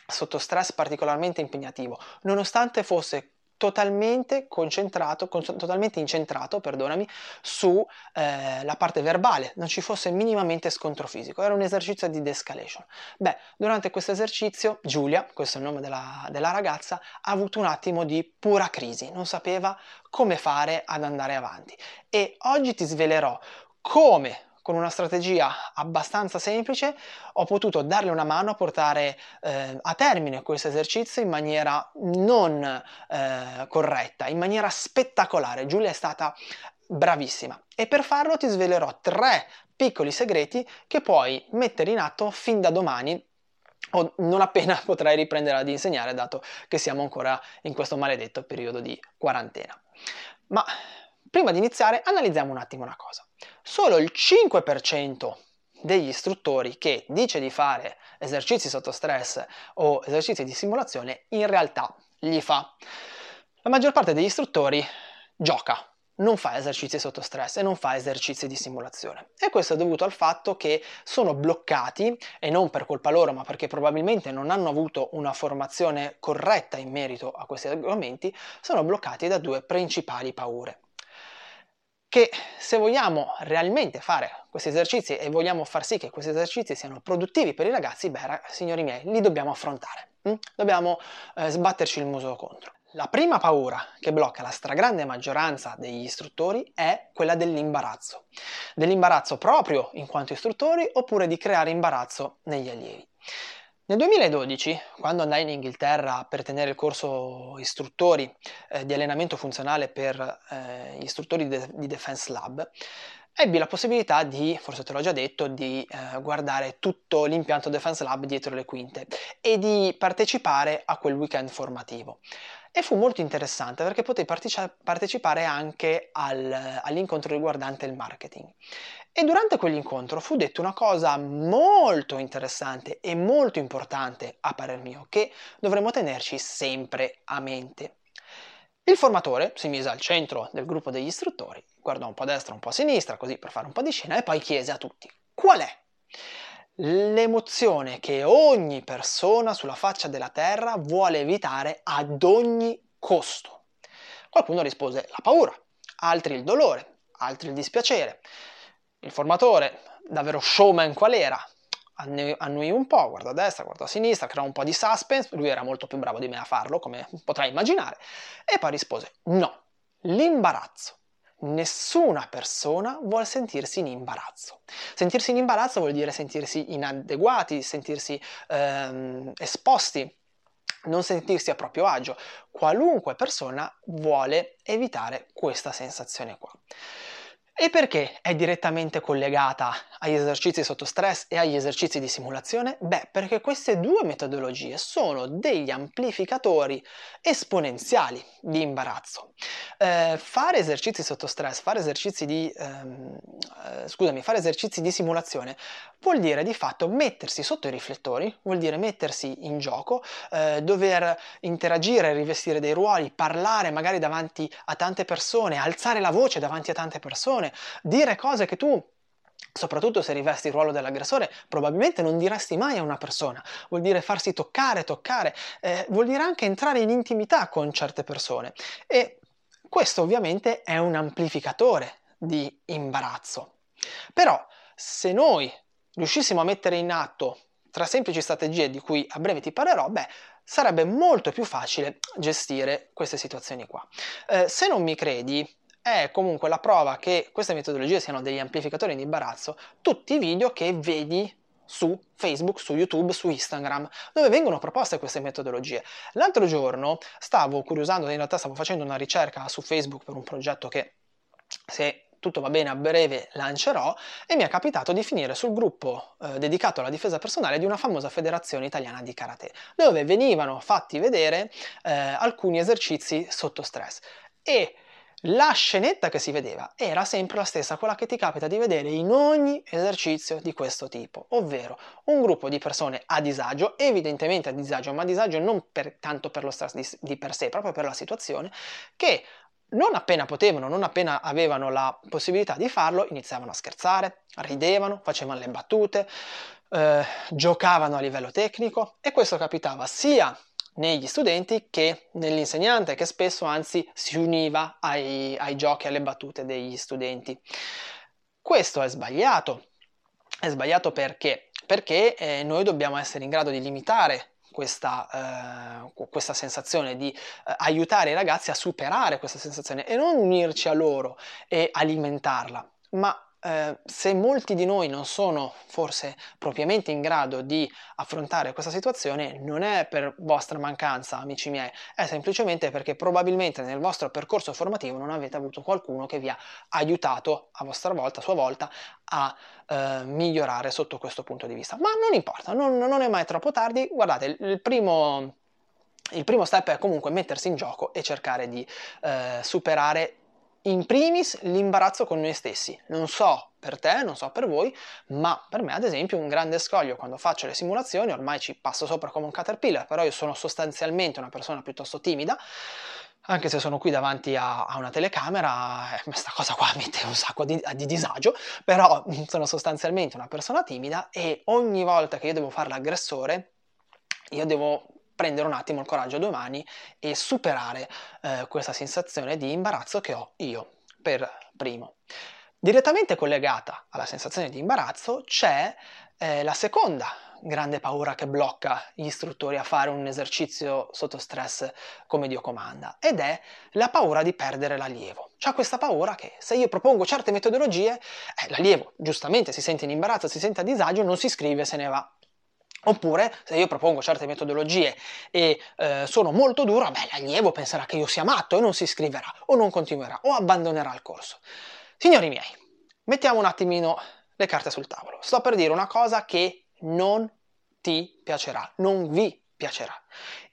sotto 0.07 0.39
stress 0.39 0.73
particolarmente 0.73 1.41
impegnativo, 1.41 2.01
nonostante 2.23 2.83
fosse 2.83 3.35
totalmente 3.59 4.47
concentrato, 4.49 5.29
con, 5.29 5.43
totalmente 5.43 6.01
incentrato, 6.01 6.61
perdonami, 6.61 7.07
sulla 7.43 7.85
eh, 8.15 8.77
parte 8.79 9.03
verbale, 9.03 9.53
non 9.57 9.67
ci 9.67 9.83
fosse 9.83 10.11
minimamente 10.11 10.71
scontro 10.71 11.07
fisico, 11.07 11.43
era 11.43 11.53
un 11.53 11.61
esercizio 11.61 12.09
di 12.09 12.23
de-escalation. 12.23 12.85
Beh, 13.19 13.37
durante 13.59 13.91
questo 13.91 14.13
esercizio 14.13 14.79
Giulia, 14.83 15.27
questo 15.35 15.59
è 15.59 15.61
il 15.61 15.67
nome 15.67 15.81
della, 15.81 16.27
della 16.31 16.53
ragazza, 16.53 17.01
ha 17.21 17.31
avuto 17.31 17.59
un 17.59 17.67
attimo 17.67 18.05
di 18.05 18.25
pura 18.39 18.71
crisi, 18.71 19.11
non 19.13 19.27
sapeva 19.27 19.77
come 20.09 20.37
fare 20.37 20.83
ad 20.87 21.03
andare 21.03 21.35
avanti 21.35 21.77
e 22.09 22.37
oggi 22.39 22.75
ti 22.75 22.85
svelerò 22.85 23.39
come 23.81 24.48
con 24.69 24.77
una 24.77 24.91
strategia 24.91 25.73
abbastanza 25.73 26.39
semplice 26.39 26.95
ho 27.33 27.47
potuto 27.47 27.81
darle 27.81 28.11
una 28.11 28.25
mano 28.25 28.51
a 28.51 28.55
portare 28.55 29.19
eh, 29.41 29.79
a 29.81 29.95
termine 29.95 30.43
questo 30.43 30.69
esercizio 30.69 31.23
in 31.23 31.31
maniera 31.31 31.91
non 31.95 32.63
eh, 33.09 33.67
corretta, 33.67 34.27
in 34.27 34.37
maniera 34.37 34.69
spettacolare. 34.69 35.65
Giulia 35.65 35.89
è 35.89 35.95
stata 35.95 36.37
bravissima 36.87 37.59
e 37.75 37.87
per 37.87 38.03
farlo 38.03 38.37
ti 38.37 38.47
svelerò 38.47 38.99
tre 39.01 39.47
piccoli 39.75 40.13
segreti 40.13 40.69
che 40.87 41.01
puoi 41.01 41.43
mettere 41.53 41.91
in 41.91 41.99
atto 41.99 42.31
fin 42.31 42.61
da 42.61 42.69
domani 42.69 43.27
o 43.93 44.13
non 44.19 44.43
appena 44.43 44.79
potrai 44.85 45.17
riprendere 45.17 45.57
ad 45.57 45.69
insegnare 45.71 46.13
dato 46.13 46.43
che 46.69 46.77
siamo 46.77 47.01
ancora 47.01 47.41
in 47.63 47.73
questo 47.73 47.97
maledetto 47.97 48.43
periodo 48.43 48.81
di 48.81 49.01
quarantena. 49.17 49.81
Ma 50.49 50.63
prima 51.31 51.53
di 51.53 51.57
iniziare 51.57 52.03
analizziamo 52.05 52.51
un 52.51 52.59
attimo 52.59 52.83
una 52.83 52.97
cosa. 52.97 53.28
Solo 53.71 53.99
il 53.99 54.11
5% 54.15 55.37
degli 55.83 56.09
istruttori 56.09 56.79
che 56.79 57.05
dice 57.09 57.39
di 57.39 57.51
fare 57.51 57.99
esercizi 58.19 58.71
sotto 58.71 58.93
stress 58.93 59.45
o 59.75 60.03
esercizi 60.07 60.43
di 60.43 60.55
simulazione 60.55 61.27
in 61.29 61.47
realtà 61.47 61.95
li 62.21 62.41
fa. 62.41 62.75
La 63.61 63.69
maggior 63.69 63.93
parte 63.93 64.15
degli 64.15 64.25
istruttori 64.25 64.83
gioca, 65.37 65.87
non 66.17 66.39
fa 66.39 66.57
esercizi 66.57 66.99
sotto 66.99 67.21
stress 67.21 67.59
e 67.59 67.63
non 67.63 67.77
fa 67.77 67.95
esercizi 67.95 68.47
di 68.47 68.57
simulazione. 68.57 69.33
E 69.39 69.51
questo 69.51 69.75
è 69.75 69.77
dovuto 69.77 70.05
al 70.05 70.13
fatto 70.13 70.57
che 70.57 70.83
sono 71.05 71.35
bloccati, 71.35 72.19
e 72.41 72.49
non 72.49 72.71
per 72.71 72.87
colpa 72.87 73.11
loro, 73.11 73.35
ma 73.35 73.45
perché 73.45 73.67
probabilmente 73.67 74.33
non 74.33 74.49
hanno 74.49 74.71
avuto 74.71 75.11
una 75.13 75.35
formazione 75.35 76.17
corretta 76.21 76.79
in 76.79 76.91
merito 76.91 77.31
a 77.31 77.45
questi 77.45 77.69
argomenti, 77.69 78.35
sono 78.63 78.83
bloccati 78.83 79.29
da 79.29 79.37
due 79.37 79.61
principali 79.61 80.33
paure 80.33 80.79
che 82.09 82.31
se 82.59 82.79
vogliamo 82.79 83.35
realmente 83.41 84.01
fare 84.01 84.45
questi 84.51 84.71
esercizi 84.71 85.17
e 85.17 85.29
vogliamo 85.29 85.65
far 85.65 85.85
sì 85.85 85.99
che 85.99 86.11
questi 86.11 86.31
esercizi 86.31 86.75
siano 86.75 87.01
produttivi 87.01 87.55
per 87.55 87.67
i 87.67 87.71
ragazzi, 87.71 88.11
beh, 88.11 88.41
signori 88.49 88.83
miei, 88.83 89.03
li 89.05 89.21
dobbiamo 89.21 89.51
affrontare. 89.51 90.09
Hm? 90.23 90.35
Dobbiamo 90.57 90.99
eh, 91.37 91.51
sbatterci 91.51 92.01
il 92.01 92.07
muso 92.07 92.35
contro. 92.37 92.73
La 92.93 93.07
prima 93.09 93.39
paura 93.39 93.85
che 94.01 94.15
blocca 94.15 94.41
la 94.41 94.51
stragrande 94.51 95.05
maggioranza 95.05 95.75
degli 95.77 96.05
istruttori 96.05 96.73
è 96.75 97.11
quella 97.13 97.35
dell'imbarazzo. 97.35 98.25
Dell'imbarazzo 98.75 99.37
proprio 99.37 99.91
in 99.93 100.07
quanto 100.07 100.33
istruttori 100.33 100.89
oppure 100.95 101.27
di 101.27 101.37
creare 101.37 101.69
imbarazzo 101.69 102.39
negli 102.45 102.71
allievi. 102.71 103.07
Nel 103.89 103.97
2012, 103.97 104.79
quando 105.01 105.23
andai 105.23 105.41
in 105.41 105.49
Inghilterra 105.49 106.27
per 106.29 106.43
tenere 106.43 106.69
il 106.69 106.77
corso 106.77 107.57
istruttori 107.59 108.31
eh, 108.69 108.85
di 108.85 108.93
allenamento 108.93 109.39
funzionale 109.39 109.89
per 109.89 110.21
eh, 110.51 110.99
gli 110.99 111.05
istruttori 111.05 111.49
de- 111.49 111.71
di 111.73 111.87
Defense 111.87 112.31
Lab, 112.31 112.71
ebbi 113.33 113.57
la 113.57 113.67
possibilità 113.67 114.25
di, 114.25 114.59
forse 114.61 114.83
te 114.85 114.93
l'ho 114.93 115.01
già 115.01 115.13
detto, 115.13 115.47
di 115.47 115.89
eh, 115.89 116.21
guardare 116.21 116.77
tutto 116.81 117.25
l'impianto 117.25 117.71
Defense 117.71 118.05
Lab 118.05 118.27
dietro 118.27 118.55
le 118.55 118.67
quinte 118.67 119.07
e 119.41 119.57
di 119.57 119.97
partecipare 119.99 120.83
a 120.85 120.99
quel 120.99 121.15
weekend 121.15 121.49
formativo. 121.49 122.19
E 122.71 122.83
fu 122.83 122.95
molto 122.95 123.23
interessante 123.23 123.85
perché 123.85 124.03
potei 124.03 124.27
partecipare 124.27 125.45
anche 125.45 126.11
al, 126.13 126.81
all'incontro 126.83 127.33
riguardante 127.33 127.87
il 127.87 127.95
marketing. 127.95 128.53
E 129.19 129.25
durante 129.25 129.57
quell'incontro 129.57 130.21
fu 130.21 130.37
detta 130.37 130.61
una 130.61 130.73
cosa 130.73 131.17
molto 131.17 132.19
interessante 132.19 133.01
e 133.01 133.17
molto 133.17 133.59
importante, 133.59 134.37
a 134.39 134.55
parer 134.55 134.79
mio, 134.79 135.07
che 135.09 135.33
dovremmo 135.59 135.91
tenerci 135.91 136.39
sempre 136.39 137.23
a 137.25 137.41
mente. 137.41 137.97
Il 138.85 138.97
formatore 138.97 139.55
si 139.57 139.67
mise 139.67 139.89
al 139.89 139.99
centro 139.99 140.51
del 140.53 140.65
gruppo 140.65 140.93
degli 140.93 141.09
istruttori, 141.09 141.61
guardò 141.81 142.07
un 142.07 142.15
po' 142.15 142.23
a 142.23 142.27
destra, 142.27 142.55
un 142.55 142.61
po' 142.61 142.69
a 142.69 142.73
sinistra, 142.73 143.17
così 143.17 143.39
per 143.39 143.51
fare 143.51 143.67
un 143.67 143.73
po' 143.73 143.83
di 143.83 143.91
scena, 143.91 144.17
e 144.17 144.23
poi 144.23 144.39
chiese 144.39 144.71
a 144.71 144.77
tutti 144.77 145.11
qual 145.35 145.63
è 145.63 145.79
l'emozione 146.75 147.99
che 147.99 148.23
ogni 148.23 148.85
persona 148.85 149.53
sulla 149.53 149.75
faccia 149.75 150.07
della 150.07 150.29
terra 150.29 150.77
vuole 150.77 151.19
evitare 151.19 151.81
ad 151.83 152.23
ogni 152.23 152.81
costo. 153.01 153.65
Qualcuno 154.31 154.63
rispose 154.63 155.09
la 155.09 155.19
paura, 155.21 155.53
altri 156.03 156.35
il 156.35 156.45
dolore, 156.45 157.01
altri 157.19 157.49
il 157.49 157.55
dispiacere. 157.55 158.21
Il 159.01 159.11
formatore, 159.11 159.81
davvero 160.09 160.41
showman 160.41 160.95
qual 160.95 161.13
era, 161.13 161.39
annui 161.95 162.71
un 162.71 162.87
po', 162.87 163.11
guarda 163.11 163.31
a 163.31 163.33
destra, 163.33 163.65
guarda 163.65 163.85
a 163.85 163.89
sinistra, 163.89 164.27
crea 164.27 164.43
un 164.43 164.53
po' 164.53 164.65
di 164.65 164.73
suspense, 164.73 165.35
lui 165.37 165.49
era 165.49 165.63
molto 165.63 165.87
più 165.87 165.99
bravo 165.99 166.19
di 166.19 166.29
me 166.29 166.37
a 166.37 166.45
farlo, 166.45 166.79
come 166.79 167.09
potrai 167.25 167.51
immaginare, 167.51 167.99
e 168.45 168.59
poi 168.59 168.71
rispose 168.71 169.13
no, 169.25 169.63
l'imbarazzo. 170.03 170.97
Nessuna 171.41 172.27
persona 172.29 172.99
vuole 173.01 173.25
sentirsi 173.25 173.79
in 173.79 173.87
imbarazzo. 173.87 174.63
Sentirsi 174.95 175.31
in 175.31 175.37
imbarazzo 175.37 175.79
vuol 175.79 175.93
dire 175.93 176.11
sentirsi 176.11 176.73
inadeguati, 176.73 177.63
sentirsi 177.63 178.21
ehm, 178.49 179.33
esposti, 179.37 180.13
non 180.85 181.05
sentirsi 181.05 181.51
a 181.51 181.55
proprio 181.55 181.87
agio. 181.87 182.17
Qualunque 182.51 183.15
persona 183.15 183.73
vuole 183.85 184.57
evitare 184.65 185.29
questa 185.33 185.71
sensazione 185.71 186.39
qua. 186.41 186.51
E 187.61 187.71
perché 187.71 188.21
è 188.23 188.37
direttamente 188.37 189.01
collegata 189.01 189.75
agli 189.99 190.13
esercizi 190.15 190.63
sotto 190.63 190.85
stress 190.85 191.25
e 191.27 191.37
agli 191.39 191.57
esercizi 191.57 191.99
di 191.99 192.07
simulazione? 192.07 192.77
Beh, 192.79 193.09
perché 193.11 193.41
queste 193.41 193.81
due 193.81 194.05
metodologie 194.05 194.79
sono 194.79 195.27
degli 195.27 195.69
amplificatori 195.69 196.81
esponenziali 197.21 198.25
di 198.41 198.63
imbarazzo. 198.63 199.33
Eh, 199.77 200.15
fare 200.19 200.59
esercizi 200.59 201.03
sotto 201.03 201.27
stress, 201.27 201.61
fare 201.61 201.81
esercizi 201.81 202.27
di, 202.27 202.49
ehm, 202.57 203.19
eh, 203.65 203.89
scusami, 203.89 204.23
fare 204.23 204.39
esercizi 204.39 204.81
di 204.81 204.93
simulazione 204.93 205.57
vuol 206.01 206.21
dire 206.21 206.45
di 206.45 206.55
fatto 206.55 206.89
mettersi 206.89 207.43
sotto 207.43 207.67
i 207.67 207.73
riflettori, 207.73 208.33
vuol 208.43 208.59
dire 208.59 208.77
mettersi 208.77 209.47
in 209.47 209.59
gioco, 209.59 210.03
eh, 210.31 210.63
dover 210.63 211.19
interagire, 211.41 212.13
rivestire 212.13 212.61
dei 212.61 212.73
ruoli, 212.73 213.11
parlare 213.11 213.73
magari 213.73 213.99
davanti 213.99 214.49
a 214.67 214.77
tante 214.77 215.05
persone, 215.05 215.57
alzare 215.57 215.99
la 215.99 216.11
voce 216.11 216.39
davanti 216.39 216.71
a 216.71 216.75
tante 216.75 217.01
persone 217.01 217.48
dire 217.83 218.17
cose 218.17 218.47
che 218.47 218.57
tu 218.57 218.83
soprattutto 219.53 220.03
se 220.03 220.13
rivesti 220.13 220.49
il 220.49 220.53
ruolo 220.53 220.73
dell'aggressore, 220.73 221.31
probabilmente 221.49 222.03
non 222.03 222.17
diresti 222.17 222.57
mai 222.57 222.79
a 222.79 222.83
una 222.83 222.97
persona. 222.97 223.43
Vuol 223.69 223.83
dire 223.83 224.01
farsi 224.01 224.33
toccare, 224.33 224.85
toccare, 224.85 225.35
eh, 225.61 225.85
vuol 225.89 226.07
dire 226.07 226.23
anche 226.23 226.45
entrare 226.45 226.79
in 226.79 226.91
intimità 226.91 227.49
con 227.49 227.73
certe 227.73 228.05
persone. 228.05 228.53
E 228.87 229.19
questo 229.69 230.03
ovviamente 230.03 230.63
è 230.63 230.79
un 230.79 230.95
amplificatore 230.95 232.01
di 232.17 232.63
imbarazzo. 232.67 233.55
Però 234.13 234.45
se 234.75 235.13
noi 235.13 235.53
riuscissimo 235.95 236.41
a 236.41 236.45
mettere 236.45 236.77
in 236.77 236.93
atto 236.93 237.39
tre 237.71 237.87
semplici 237.87 238.21
strategie 238.21 238.71
di 238.71 238.79
cui 238.79 239.05
a 239.09 239.19
breve 239.19 239.41
ti 239.41 239.53
parlerò, 239.53 239.89
beh, 239.89 240.09
sarebbe 240.43 240.85
molto 240.85 241.31
più 241.31 241.45
facile 241.45 241.99
gestire 242.17 242.91
queste 242.95 243.17
situazioni 243.17 243.67
qua. 243.67 243.87
Eh, 244.29 244.49
se 244.49 244.69
non 244.69 244.83
mi 244.83 244.95
credi, 244.95 245.47
è 245.89 246.11
comunque 246.11 246.49
la 246.49 246.59
prova 246.59 246.97
che 246.97 247.31
queste 247.33 247.55
metodologie 247.55 248.01
siano 248.01 248.23
degli 248.23 248.39
amplificatori 248.39 248.95
di 248.97 249.03
imbarazzo, 249.03 249.57
tutti 249.81 250.15
i 250.15 250.19
video 250.19 250.53
che 250.53 250.73
vedi 250.73 251.35
su 251.65 251.99
Facebook, 252.15 252.59
su 252.61 252.75
YouTube, 252.75 253.13
su 253.13 253.29
Instagram, 253.29 253.89
dove 254.13 254.29
vengono 254.31 254.59
proposte 254.59 254.99
queste 254.99 255.21
metodologie. 255.21 255.85
L'altro 256.13 256.47
giorno 256.47 256.99
stavo 257.19 257.63
curiosando, 257.63 258.09
in 258.09 258.17
realtà 258.17 258.39
stavo 258.39 258.55
facendo 258.55 258.85
una 258.85 258.97
ricerca 258.97 259.49
su 259.49 259.61
Facebook 259.61 260.05
per 260.05 260.15
un 260.15 260.23
progetto 260.23 260.69
che 260.69 260.95
se 261.67 262.05
tutto 262.21 262.41
va 262.41 262.51
bene 262.51 262.69
a 262.71 262.75
breve 262.75 263.29
lancerò 263.35 263.95
e 264.27 264.35
mi 264.35 264.43
è 264.43 264.49
capitato 264.49 264.93
di 264.93 265.05
finire 265.05 265.35
sul 265.35 265.53
gruppo 265.53 266.17
eh, 266.21 266.39
dedicato 266.39 266.81
alla 266.81 266.91
difesa 266.91 267.19
personale 267.19 267.59
di 267.59 267.65
una 267.65 267.77
famosa 267.77 268.09
federazione 268.09 268.67
italiana 268.67 269.03
di 269.03 269.15
karate, 269.15 269.53
dove 269.77 270.05
venivano 270.05 270.59
fatti 270.61 270.99
vedere 270.99 271.51
eh, 271.83 271.93
alcuni 271.93 272.59
esercizi 272.59 273.27
sotto 273.31 273.63
stress 273.63 274.01
e 274.43 274.75
la 275.23 275.51
scenetta 275.53 276.09
che 276.09 276.21
si 276.21 276.31
vedeva 276.31 276.73
era 276.77 277.05
sempre 277.05 277.39
la 277.39 277.45
stessa, 277.45 277.77
quella 277.77 277.97
che 277.97 278.07
ti 278.07 278.17
capita 278.17 278.47
di 278.47 278.57
vedere 278.57 278.89
in 278.89 279.11
ogni 279.11 279.63
esercizio 279.69 280.39
di 280.41 280.53
questo 280.53 280.89
tipo, 280.89 281.27
ovvero 281.31 281.79
un 282.05 282.23
gruppo 282.23 282.49
di 282.49 282.59
persone 282.59 283.03
a 283.05 283.21
disagio, 283.21 283.77
evidentemente 283.79 284.49
a 284.49 284.53
disagio, 284.53 284.93
ma 284.93 285.03
a 285.03 285.05
disagio 285.05 285.41
non 285.41 285.65
per, 285.73 285.97
tanto 285.99 286.31
per 286.31 286.45
lo 286.45 286.51
stress 286.53 286.75
di, 286.75 286.87
di 287.01 287.17
per 287.17 287.35
sé, 287.35 287.49
proprio 287.49 287.73
per 287.73 287.85
la 287.85 287.93
situazione, 287.93 288.53
che 288.95 289.25
non 289.71 289.95
appena 289.95 290.25
potevano, 290.25 290.69
non 290.69 290.83
appena 290.83 291.21
avevano 291.21 291.69
la 291.71 291.99
possibilità 292.09 292.55
di 292.57 292.69
farlo, 292.69 293.07
iniziavano 293.11 293.51
a 293.51 293.55
scherzare, 293.55 294.23
ridevano, 294.37 295.01
facevano 295.03 295.41
le 295.41 295.49
battute, 295.49 296.09
eh, 296.71 297.05
giocavano 297.31 297.97
a 297.97 298.01
livello 298.01 298.31
tecnico 298.31 298.97
e 299.01 299.11
questo 299.13 299.37
capitava 299.37 299.87
sia 299.87 300.37
negli 300.79 301.07
studenti 301.07 301.67
che 301.71 302.09
nell'insegnante, 302.13 302.95
che 302.95 303.05
spesso 303.05 303.45
anzi 303.45 303.89
si 303.95 304.17
univa 304.17 304.79
ai, 304.81 305.37
ai 305.39 305.57
giochi, 305.57 305.87
alle 305.87 306.03
battute 306.03 306.45
degli 306.45 306.77
studenti. 306.77 307.39
Questo 308.41 308.83
è 308.83 308.89
sbagliato. 308.89 309.67
È 310.41 310.49
sbagliato 310.49 310.93
perché? 310.93 311.51
Perché 311.67 312.15
eh, 312.15 312.43
noi 312.45 312.65
dobbiamo 312.65 312.97
essere 312.97 313.25
in 313.25 313.31
grado 313.31 313.51
di 313.51 313.61
limitare 313.61 314.37
questa, 314.51 315.85
eh, 315.87 316.07
questa, 316.09 316.33
sensazione, 316.33 316.97
di 316.97 317.11
eh, 317.11 317.55
aiutare 317.59 318.11
i 318.11 318.15
ragazzi 318.15 318.51
a 318.51 318.55
superare 318.55 319.19
questa 319.19 319.39
sensazione 319.39 319.87
e 319.87 319.97
non 319.97 320.17
unirci 320.17 320.69
a 320.69 320.73
loro 320.73 321.19
e 321.49 321.69
alimentarla, 321.73 322.73
ma 322.91 323.28
eh, 323.49 323.79
se 323.83 324.13
molti 324.13 324.55
di 324.55 324.67
noi 324.67 324.89
non 324.89 325.07
sono 325.07 325.55
forse 325.67 326.17
propriamente 326.37 326.91
in 326.91 327.01
grado 327.01 327.41
di 327.41 327.71
affrontare 327.97 328.53
questa 328.53 328.71
situazione, 328.71 329.39
non 329.41 329.63
è 329.63 329.87
per 329.89 330.15
vostra 330.19 330.59
mancanza, 330.59 331.19
amici 331.19 331.49
miei, 331.49 331.71
è 331.95 332.05
semplicemente 332.05 332.71
perché 332.71 332.95
probabilmente 332.95 333.63
nel 333.63 333.79
vostro 333.79 334.11
percorso 334.11 334.53
formativo 334.53 334.99
non 334.99 335.09
avete 335.09 335.39
avuto 335.39 335.63
qualcuno 335.63 336.05
che 336.05 336.19
vi 336.19 336.29
ha 336.29 336.37
aiutato 336.71 337.49
a 337.53 337.65
vostra 337.65 337.95
volta, 337.95 338.21
a 338.21 338.23
sua 338.23 338.35
volta, 338.35 338.71
a 339.05 339.35
eh, 339.67 340.03
migliorare 340.05 340.71
sotto 340.71 340.99
questo 340.99 341.23
punto 341.23 341.47
di 341.47 341.55
vista. 341.55 341.79
Ma 341.81 341.89
non 342.03 342.13
importa, 342.13 342.53
non, 342.53 342.77
non 342.77 343.01
è 343.01 343.09
mai 343.09 343.25
troppo 343.25 343.51
tardi. 343.51 343.89
Guardate, 343.91 344.37
il 344.41 344.61
primo 344.61 345.37
il 346.13 346.25
primo 346.25 346.47
step 346.47 346.71
è 346.71 346.79
comunque 346.79 347.11
mettersi 347.11 347.49
in 347.49 347.55
gioco 347.55 347.93
e 347.93 348.03
cercare 348.03 348.49
di 348.49 348.67
eh, 349.03 349.41
superare 349.43 350.17
in 350.71 350.87
primis 350.87 351.41
l'imbarazzo 351.43 352.07
con 352.07 352.21
noi 352.21 352.33
stessi. 352.35 352.79
Non 352.89 353.09
so 353.09 353.53
per 353.59 353.79
te, 353.79 354.03
non 354.03 354.17
so 354.17 354.31
per 354.31 354.47
voi, 354.47 354.75
ma 355.09 355.45
per 355.49 355.63
me 355.63 355.75
ad 355.75 355.85
esempio 355.85 356.19
un 356.19 356.29
grande 356.29 356.59
scoglio 356.59 356.97
quando 356.97 357.17
faccio 357.17 357.47
le 357.47 357.55
simulazioni, 357.55 358.13
ormai 358.13 358.39
ci 358.39 358.55
passo 358.55 358.87
sopra 358.87 359.11
come 359.11 359.27
un 359.27 359.33
caterpillar, 359.33 359.87
però 359.87 360.05
io 360.05 360.11
sono 360.11 360.35
sostanzialmente 360.35 361.19
una 361.19 361.29
persona 361.29 361.63
piuttosto 361.63 362.01
timida, 362.01 362.39
anche 363.31 363.49
se 363.49 363.59
sono 363.59 363.79
qui 363.79 363.91
davanti 363.91 364.37
a, 364.37 364.65
a 364.65 364.79
una 364.79 364.91
telecamera, 364.91 365.97
eh, 365.97 366.03
questa 366.05 366.33
cosa 366.35 366.55
qua 366.55 366.71
mette 366.77 367.05
un 367.07 367.15
sacco 367.15 367.45
di, 367.45 367.61
di, 367.75 367.87
disagio, 367.87 368.35
però 368.65 369.05
sono 369.27 369.45
sostanzialmente 369.45 370.17
una 370.17 370.29
persona 370.29 370.63
timida 370.63 371.09
e 371.11 371.43
ogni 371.47 371.85
volta 371.85 372.19
che 372.19 372.29
io 372.29 372.33
devo 372.35 372.51
fare 372.51 372.69
l'aggressore, 372.69 373.53
io 374.31 374.47
devo 374.47 374.87
prendere 375.19 375.49
un 375.49 375.53
attimo 375.53 375.81
il 375.81 375.87
coraggio 375.87 376.15
a 376.15 376.19
due 376.21 376.31
mani 376.31 376.65
e 377.01 377.17
superare 377.17 377.89
eh, 378.23 378.47
questa 378.49 378.73
sensazione 378.73 379.37
di 379.37 379.51
imbarazzo 379.51 380.01
che 380.01 380.15
ho 380.15 380.35
io 380.37 380.75
per 381.03 381.29
primo. 381.57 381.97
Direttamente 382.57 383.17
collegata 383.17 383.87
alla 383.91 384.07
sensazione 384.07 384.49
di 384.49 384.59
imbarazzo 384.59 385.25
c'è 385.27 385.75
eh, 386.19 386.45
la 386.45 386.55
seconda 386.55 387.13
grande 387.41 387.81
paura 387.81 388.15
che 388.15 388.29
blocca 388.29 388.81
gli 388.95 389.07
istruttori 389.07 389.57
a 389.57 389.65
fare 389.65 389.91
un 389.91 390.07
esercizio 390.07 390.89
sotto 390.93 391.19
stress 391.19 391.69
come 392.07 392.29
Dio 392.29 392.41
comanda 392.41 392.97
ed 393.01 393.19
è 393.19 393.41
la 393.73 393.89
paura 393.89 394.23
di 394.23 394.35
perdere 394.35 394.77
l'allievo. 394.77 395.31
C'è 395.37 395.53
questa 395.53 395.79
paura 395.79 396.15
che 396.15 396.35
se 396.39 396.55
io 396.55 396.69
propongo 396.69 397.05
certe 397.05 397.33
metodologie, 397.33 397.95
eh, 397.95 398.51
l'allievo 398.51 398.93
giustamente 398.97 399.51
si 399.51 399.63
sente 399.63 399.85
in 399.85 399.91
imbarazzo, 399.91 400.29
si 400.29 400.39
sente 400.39 400.61
a 400.61 400.65
disagio, 400.65 401.03
non 401.03 401.17
si 401.17 401.27
iscrive, 401.27 401.65
se 401.65 401.77
ne 401.77 401.87
va. 401.87 402.09
Oppure, 402.85 403.35
se 403.45 403.57
io 403.57 403.67
propongo 403.67 404.01
certe 404.01 404.27
metodologie 404.27 404.97
e 405.31 405.61
eh, 405.77 406.05
sono 406.07 406.31
molto 406.31 406.65
duro, 406.65 406.91
beh, 406.91 407.09
l'allievo 407.13 407.51
penserà 407.51 407.85
che 407.85 407.97
io 407.97 408.07
sia 408.07 408.25
matto 408.25 408.57
e 408.57 408.61
non 408.61 408.73
si 408.73 408.85
iscriverà, 408.85 409.33
o 409.47 409.57
non 409.57 409.71
continuerà, 409.71 410.21
o 410.23 410.33
abbandonerà 410.33 410.95
il 410.95 411.03
corso. 411.03 411.39
Signori 411.97 412.29
miei, 412.29 412.57
mettiamo 413.05 413.41
un 413.41 413.45
attimino 413.45 414.01
le 414.37 414.47
carte 414.47 414.71
sul 414.71 414.87
tavolo. 414.87 415.19
Sto 415.21 415.41
per 415.41 415.57
dire 415.57 415.73
una 415.73 415.89
cosa 415.89 416.25
che 416.25 416.67
non 416.81 417.31
ti 417.81 418.21
piacerà, 418.23 418.73
non 418.77 419.11
vi 419.11 419.41
piacerà. 419.57 420.01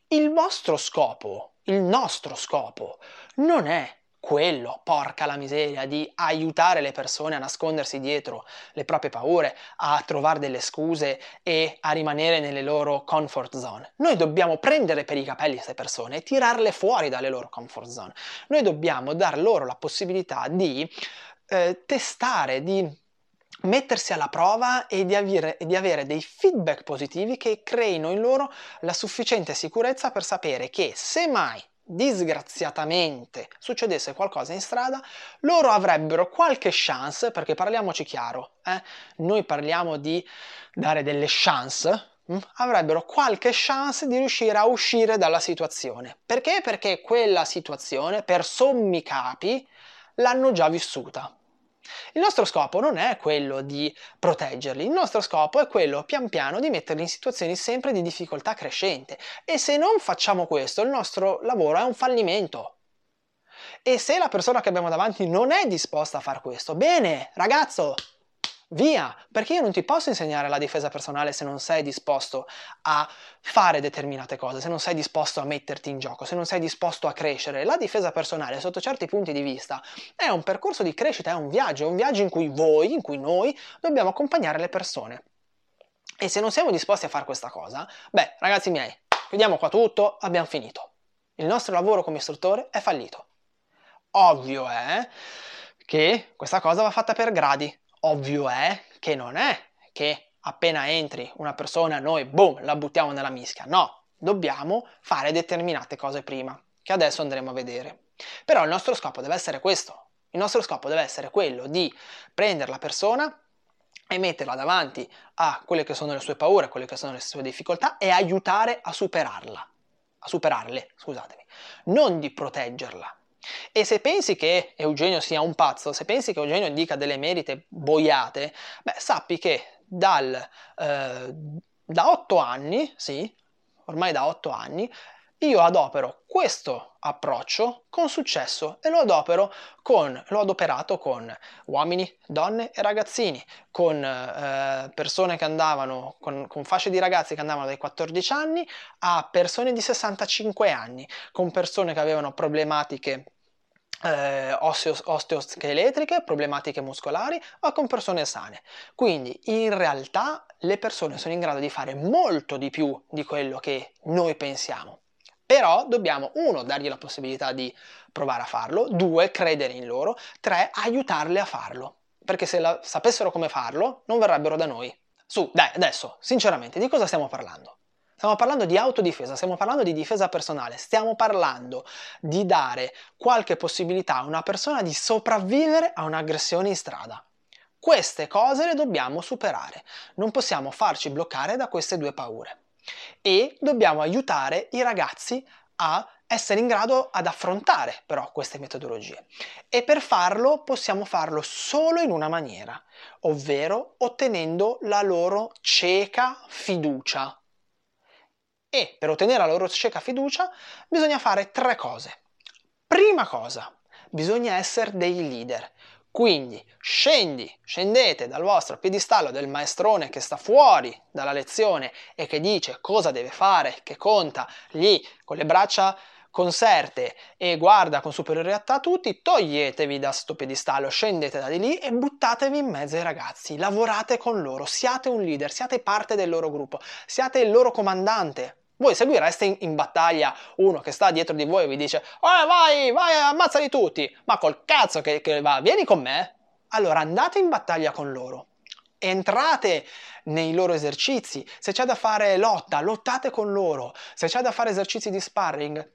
Il 0.08 0.32
vostro 0.32 0.78
scopo, 0.78 1.56
il 1.64 1.82
nostro 1.82 2.36
scopo, 2.36 3.00
non 3.36 3.68
è 3.68 3.88
quello, 4.26 4.82
porca 4.84 5.28
la 5.28 5.36
miseria, 5.36 5.86
di 5.86 6.12
aiutare 6.16 6.82
le 6.82 6.92
persone 6.92 7.36
a 7.36 7.38
nascondersi 7.38 8.00
dietro 8.00 8.44
le 8.74 8.84
proprie 8.84 9.12
paure, 9.12 9.56
a 9.76 10.02
trovare 10.04 10.40
delle 10.40 10.62
scuse 10.62 11.22
e 11.44 11.78
a 11.80 11.92
rimanere 11.92 12.40
nelle 12.40 12.64
loro 12.64 13.04
comfort 13.04 13.56
zone. 13.56 13.94
Noi 13.98 14.16
dobbiamo 14.16 14.58
prendere 14.58 15.04
per 15.04 15.18
i 15.18 15.24
capelli 15.24 15.54
queste 15.54 15.76
persone 15.76 16.18
e 16.18 16.24
tirarle 16.24 16.72
fuori 16.72 17.10
dalle 17.10 17.30
loro 17.30 17.50
comfort 17.50 17.88
zone. 17.88 18.16
Noi 18.48 18.64
dobbiamo 18.64 19.14
dar 19.14 19.38
loro 19.38 19.64
la 19.64 19.76
possibilità 19.76 20.48
di 20.50 20.92
eh, 21.50 21.84
testare, 21.86 22.64
di 22.64 22.84
mettersi 23.62 24.12
alla 24.12 24.30
prova 24.30 24.88
e 24.88 25.06
di, 25.06 25.14
avere, 25.14 25.58
di 25.60 25.76
avere 25.76 26.08
dei 26.08 26.24
feedback 26.24 26.82
positivi 26.82 27.38
che 27.38 27.62
creino 27.62 28.10
in 28.10 28.22
loro 28.22 28.52
la 28.80 28.94
sufficiente 28.94 29.54
sicurezza 29.54 30.10
per 30.10 30.24
sapere 30.24 30.72
che 30.72 30.94
se 30.96 31.28
mai 31.28 31.64
disgraziatamente 31.88 33.48
succedesse 33.60 34.14
qualcosa 34.14 34.54
in 34.54 34.62
strada, 34.62 35.02
loro 35.42 35.70
avrebbero 35.70 36.30
qualche 36.30 36.70
chance, 36.72 37.32
perché 37.32 37.54
parliamoci 37.54 38.04
chiaro, 38.04 38.56
eh? 38.64 38.82
noi 39.18 39.44
parliamo 39.44 39.98
di 39.98 40.26
dare 40.74 41.04
delle 41.04 41.28
chance, 41.28 42.10
hm? 42.26 42.38
avrebbero 42.56 43.04
qualche 43.04 43.52
chance 43.54 44.08
di 44.08 44.18
riuscire 44.18 44.58
a 44.58 44.66
uscire 44.66 45.18
dalla 45.18 45.40
situazione. 45.40 46.18
Perché? 46.26 46.62
Perché 46.64 47.02
quella 47.02 47.46
situazione, 47.46 48.24
per 48.24 48.44
sommi 48.44 49.04
capi, 49.04 49.66
l'hanno 50.16 50.52
già 50.52 50.68
vissuta. 50.70 51.36
Il 52.14 52.22
nostro 52.22 52.46
scopo 52.46 52.80
non 52.80 52.98
è 52.98 53.18
quello 53.18 53.62
di 53.62 53.96
proteggerli, 54.20 54.84
il 54.86 54.92
nostro 54.92 55.22
scopo 55.22 55.60
è 55.60 55.68
quello 55.68 56.04
pian 56.04 56.30
piano 56.30 56.60
di 56.60 56.70
metterli 56.70 57.02
in 57.02 57.08
situazioni 57.08 57.56
sempre 57.56 57.92
di 57.92 58.02
difficoltà 58.02 58.54
crescente 58.54 59.18
e 59.44 59.58
se 59.58 59.78
non 59.78 60.00
facciamo 60.00 60.48
questo 60.48 60.82
il 60.82 60.90
nostro 60.90 61.42
lavoro 61.42 61.78
è 61.78 61.84
un 61.84 61.94
fallimento. 61.94 62.78
E 63.82 63.98
se 64.00 64.18
la 64.18 64.28
persona 64.28 64.62
che 64.62 64.70
abbiamo 64.70 64.90
davanti 64.90 65.28
non 65.28 65.52
è 65.52 65.68
disposta 65.68 66.18
a 66.18 66.22
fare 66.22 66.42
questo, 66.42 66.76
bene, 66.76 67.32
ragazzo, 67.36 67.96
Via, 68.70 69.16
perché 69.32 69.54
io 69.54 69.62
non 69.62 69.72
ti 69.72 69.84
posso 69.84 70.10
insegnare 70.10 70.50
la 70.50 70.58
difesa 70.58 70.90
personale 70.90 71.32
se 71.34 71.46
non 71.46 71.60
sei 71.60 71.84
disposto 71.84 72.48
a 72.82 73.08
fare 73.40 73.80
determinate 73.80 74.38
cose, 74.38 74.60
se 74.60 74.70
non 74.70 74.80
sei 74.80 74.96
disposto 74.96 75.40
a 75.40 75.46
metterti 75.46 75.92
in 75.92 76.00
gioco, 76.00 76.26
se 76.26 76.34
non 76.34 76.48
sei 76.48 76.60
disposto 76.60 77.08
a 77.08 77.14
crescere. 77.14 77.64
La 77.64 77.78
difesa 77.78 78.12
personale, 78.12 78.60
sotto 78.60 78.82
certi 78.82 79.06
punti 79.06 79.34
di 79.34 79.42
vista, 79.42 79.84
è 80.16 80.30
un 80.30 80.42
percorso 80.42 80.82
di 80.82 80.96
crescita, 80.96 81.30
è 81.30 81.36
un 81.36 81.48
viaggio, 81.48 81.86
è 81.86 81.88
un 81.88 81.96
viaggio 81.96 82.24
in 82.24 82.30
cui 82.30 82.48
voi, 82.48 82.92
in 82.94 83.04
cui 83.04 83.20
noi 83.20 83.56
dobbiamo 83.80 84.10
accompagnare 84.10 84.58
le 84.58 84.70
persone. 84.70 85.24
E 86.18 86.28
se 86.28 86.40
non 86.40 86.52
siamo 86.52 86.72
disposti 86.72 87.06
a 87.06 87.10
fare 87.10 87.26
questa 87.26 87.52
cosa, 87.52 87.88
beh, 88.12 88.38
ragazzi 88.40 88.72
miei, 88.72 88.92
chiudiamo 89.30 89.58
qua 89.58 89.70
tutto, 89.70 90.18
abbiamo 90.20 90.48
finito. 90.48 90.94
Il 91.36 91.46
nostro 91.46 91.74
lavoro 91.74 92.04
come 92.04 92.18
istruttore 92.18 92.70
è 92.72 92.80
fallito. 92.80 93.28
Ovvio 94.12 94.68
è 94.68 95.08
che 95.86 96.34
questa 96.36 96.62
cosa 96.62 96.82
va 96.82 96.90
fatta 96.90 97.14
per 97.14 97.32
gradi, 97.32 97.84
Ovvio 98.08 98.48
è 98.50 98.84
che 99.00 99.16
non 99.16 99.36
è 99.36 99.60
che 99.92 100.34
appena 100.42 100.88
entri 100.88 101.32
una 101.38 101.56
persona 101.56 101.98
noi, 101.98 102.26
boom, 102.26 102.64
la 102.64 102.76
buttiamo 102.76 103.12
nella 103.12 103.32
mischia. 103.32 103.66
No, 103.68 104.04
dobbiamo 104.16 104.88
fare 105.02 105.32
determinate 105.32 105.96
cose 105.96 106.22
prima, 106.22 106.60
che 106.84 106.94
adesso 106.94 107.24
andremo 107.24 107.50
a 107.50 107.54
vedere. 107.54 107.98
Però 108.46 108.62
il 108.62 108.70
nostro 108.70 108.94
scopo 108.94 109.22
deve 109.22 109.34
essere 109.34 109.60
questo. 109.60 110.10
Il 110.30 110.40
nostro 110.40 110.62
scopo 110.62 110.88
deve 110.88 111.02
essere 111.02 111.32
quello 111.32 111.66
di 111.66 111.92
prendere 112.32 112.70
la 112.70 112.78
persona 112.78 113.42
e 114.08 114.18
metterla 114.20 114.54
davanti 114.54 115.12
a 115.36 115.64
quelle 115.66 115.84
che 115.84 115.96
sono 115.96 116.14
le 116.14 116.20
sue 116.20 116.36
paure, 116.36 116.70
quelle 116.70 116.86
che 116.86 116.98
sono 116.98 117.14
le 117.14 117.22
sue 117.22 117.42
difficoltà 117.42 117.98
e 117.98 118.12
aiutare 118.12 118.82
a 118.84 118.94
superarla, 118.94 119.68
a 120.20 120.28
superarle, 120.28 120.92
scusatemi, 120.96 121.44
non 121.86 122.20
di 122.20 122.30
proteggerla, 122.30 123.18
e 123.72 123.84
se 123.84 124.00
pensi 124.00 124.36
che 124.36 124.74
Eugenio 124.76 125.20
sia 125.20 125.42
un 125.42 125.56
pazzo, 125.56 125.94
se 125.94 126.06
pensi 126.06 126.34
che 126.34 126.40
Eugenio 126.40 126.70
dica 126.72 126.96
delle 126.96 127.18
merite 127.18 127.66
boiate, 127.70 128.54
beh, 128.84 128.96
sappi 128.98 129.38
che 129.38 129.80
dal, 129.86 130.36
eh, 130.76 131.34
da 131.84 132.10
otto 132.10 132.38
anni, 132.38 132.92
sì, 132.98 133.34
ormai 133.86 134.12
da 134.12 134.26
otto 134.26 134.50
anni, 134.50 134.90
io 135.40 135.62
adopero 135.62 136.24
questo 136.26 136.96
approccio 137.00 137.86
con 137.90 138.10
successo 138.10 138.80
e 138.82 138.90
lo 138.90 139.00
adopero 139.00 139.54
con, 139.82 140.22
l'ho 140.28 140.40
adoperato 140.40 140.98
con 140.98 141.34
uomini, 141.66 142.10
donne 142.26 142.72
e 142.72 142.82
ragazzini, 142.82 143.44
con 143.70 144.04
eh, 144.04 144.92
persone 144.94 145.38
che 145.38 145.46
andavano, 145.46 146.16
con, 146.20 146.48
con, 146.48 146.64
fasce 146.64 146.90
di 146.90 147.00
ragazzi 147.00 147.36
che 147.36 147.42
andavano 147.42 147.68
dai 147.68 147.78
14 147.78 148.34
anni 148.34 148.68
a 149.00 149.28
persone 149.30 149.74
di 149.74 149.82
65 149.82 150.72
anni, 150.72 151.08
con 151.32 151.52
persone 151.52 151.94
che 151.94 152.00
avevano 152.00 152.34
problematiche 152.34 153.35
eh, 154.06 154.56
osteo, 154.60 154.96
osteoscheletriche, 155.04 156.22
problematiche 156.24 156.82
muscolari 156.82 157.42
o 157.62 157.72
con 157.72 157.88
persone 157.88 158.26
sane. 158.26 158.62
Quindi 158.94 159.38
in 159.46 159.76
realtà 159.76 160.46
le 160.60 160.78
persone 160.78 161.18
sono 161.18 161.34
in 161.34 161.40
grado 161.40 161.60
di 161.60 161.70
fare 161.70 161.96
molto 161.96 162.58
di 162.58 162.70
più 162.70 163.00
di 163.10 163.24
quello 163.24 163.58
che 163.58 163.94
noi 164.04 164.36
pensiamo. 164.36 165.00
Però 165.46 165.86
dobbiamo, 165.88 166.32
uno, 166.36 166.64
dargli 166.64 166.88
la 166.88 166.98
possibilità 166.98 167.52
di 167.52 167.74
provare 168.12 168.44
a 168.44 168.46
farlo, 168.46 168.88
due, 168.90 169.30
credere 169.32 169.74
in 169.74 169.86
loro, 169.86 170.18
tre, 170.40 170.70
aiutarle 170.74 171.40
a 171.40 171.46
farlo. 171.46 171.98
Perché 172.24 172.48
se 172.48 172.60
la, 172.60 172.80
sapessero 172.82 173.32
come 173.32 173.50
farlo, 173.50 174.04
non 174.06 174.18
verrebbero 174.18 174.56
da 174.56 174.66
noi. 174.66 174.96
Su, 175.28 175.52
dai, 175.54 175.70
adesso, 175.76 176.18
sinceramente, 176.20 176.80
di 176.80 176.88
cosa 176.88 177.06
stiamo 177.06 177.28
parlando? 177.28 177.78
Stiamo 178.26 178.42
parlando 178.42 178.66
di 178.66 178.76
autodifesa, 178.76 179.36
stiamo 179.36 179.56
parlando 179.56 179.84
di 179.84 179.94
difesa 179.94 180.30
personale, 180.30 180.78
stiamo 180.78 181.16
parlando 181.16 181.86
di 182.20 182.44
dare 182.44 182.92
qualche 183.18 183.56
possibilità 183.56 184.16
a 184.16 184.26
una 184.26 184.42
persona 184.42 184.82
di 184.82 184.96
sopravvivere 184.96 185.92
a 185.94 186.06
un'aggressione 186.06 186.70
in 186.70 186.76
strada. 186.76 187.24
Queste 187.78 188.26
cose 188.26 188.66
le 188.66 188.74
dobbiamo 188.74 189.22
superare, 189.22 189.84
non 190.16 190.32
possiamo 190.32 190.72
farci 190.72 191.12
bloccare 191.12 191.56
da 191.56 191.68
queste 191.68 192.00
due 192.00 192.14
paure. 192.14 192.62
E 193.22 193.58
dobbiamo 193.62 194.02
aiutare 194.02 194.70
i 194.72 194.82
ragazzi 194.82 195.48
a 195.76 196.10
essere 196.26 196.60
in 196.60 196.66
grado 196.66 197.10
ad 197.12 197.28
affrontare 197.28 198.02
però 198.08 198.32
queste 198.32 198.58
metodologie. 198.58 199.28
E 199.70 199.84
per 199.84 200.02
farlo 200.02 200.64
possiamo 200.64 201.06
farlo 201.06 201.44
solo 201.44 202.02
in 202.02 202.10
una 202.10 202.28
maniera, 202.28 202.84
ovvero 203.20 203.94
ottenendo 204.00 204.80
la 204.82 205.04
loro 205.04 205.52
cieca 205.62 206.44
fiducia 206.48 207.40
e 208.76 208.96
per 209.00 209.10
ottenere 209.10 209.40
la 209.40 209.48
loro 209.48 209.70
cieca 209.70 210.00
fiducia 210.00 210.52
bisogna 210.88 211.20
fare 211.20 211.52
tre 211.52 211.76
cose. 211.76 212.20
Prima 212.86 213.28
cosa, 213.28 213.74
bisogna 214.10 214.56
essere 214.56 214.92
dei 214.94 215.16
leader. 215.16 215.72
Quindi 216.12 216.64
scendi, 216.80 217.54
scendete 217.64 218.30
dal 218.30 218.42
vostro 218.42 218.78
piedistallo 218.78 219.32
del 219.32 219.50
maestrone 219.50 220.08
che 220.08 220.22
sta 220.22 220.38
fuori 220.38 220.98
dalla 221.12 221.34
lezione 221.34 221.92
e 222.16 222.26
che 222.26 222.40
dice 222.40 222.78
cosa 222.80 223.12
deve 223.12 223.30
fare, 223.30 223.80
che 223.84 223.98
conta 223.98 224.48
lì 224.72 225.06
con 225.26 225.36
le 225.36 225.46
braccia 225.46 225.98
conserte 226.36 227.16
e 227.38 227.58
guarda 227.58 228.02
con 228.02 228.14
superiorità 228.14 228.76
a 228.76 228.80
tutti, 228.80 229.22
toglietevi 229.22 230.00
da 230.00 230.12
sto 230.12 230.36
piedistallo, 230.36 230.90
scendete 230.90 231.40
da 231.40 231.48
di 231.48 231.60
lì 231.60 231.78
e 231.78 231.92
buttatevi 231.92 232.58
in 232.58 232.70
mezzo 232.70 232.98
ai 232.98 233.04
ragazzi, 233.04 233.58
lavorate 233.58 234.18
con 234.18 234.42
loro, 234.42 234.66
siate 234.66 235.10
un 235.10 235.22
leader, 235.22 235.52
siate 235.52 235.80
parte 235.80 236.16
del 236.16 236.30
loro 236.30 236.50
gruppo, 236.50 236.80
siate 237.06 237.40
il 237.40 237.52
loro 237.52 237.72
comandante 237.72 238.65
Voi 238.78 238.94
seguireste 238.94 239.46
in, 239.46 239.56
in, 239.60 239.76
battaglia 239.76 240.36
uno 240.58 240.82
che 240.82 240.92
sta 240.92 241.12
dietro 241.12 241.36
di 241.36 241.46
voi 241.46 241.64
e 241.64 241.68
vi 241.68 241.78
dice 241.78 242.04
oh, 242.20 242.48
vai, 242.48 242.92
vai, 242.92 243.16
ammazzali 243.16 243.70
tutti, 243.70 244.14
ma 244.26 244.38
col 244.38 244.66
cazzo 244.66 245.02
che, 245.02 245.22
che 245.22 245.42
va, 245.42 245.62
vieni 245.62 245.86
con 245.86 246.02
me. 246.02 246.34
Allora 246.70 247.00
andate 247.00 247.40
in 247.40 247.48
battaglia 247.48 247.92
con 247.92 248.12
loro, 248.12 248.48
entrate 248.98 249.86
nei 250.26 250.54
loro 250.54 250.74
esercizi, 250.74 251.48
se 251.60 251.72
c'è 251.72 251.86
da 251.86 251.96
fare 251.96 252.38
lotta, 252.38 252.82
lottate 252.82 253.30
con 253.30 253.54
loro, 253.54 253.94
se 254.14 254.28
c'è 254.28 254.42
da 254.42 254.52
fare 254.52 254.72
esercizi 254.72 255.10
di 255.10 255.20
sparring, 255.20 255.90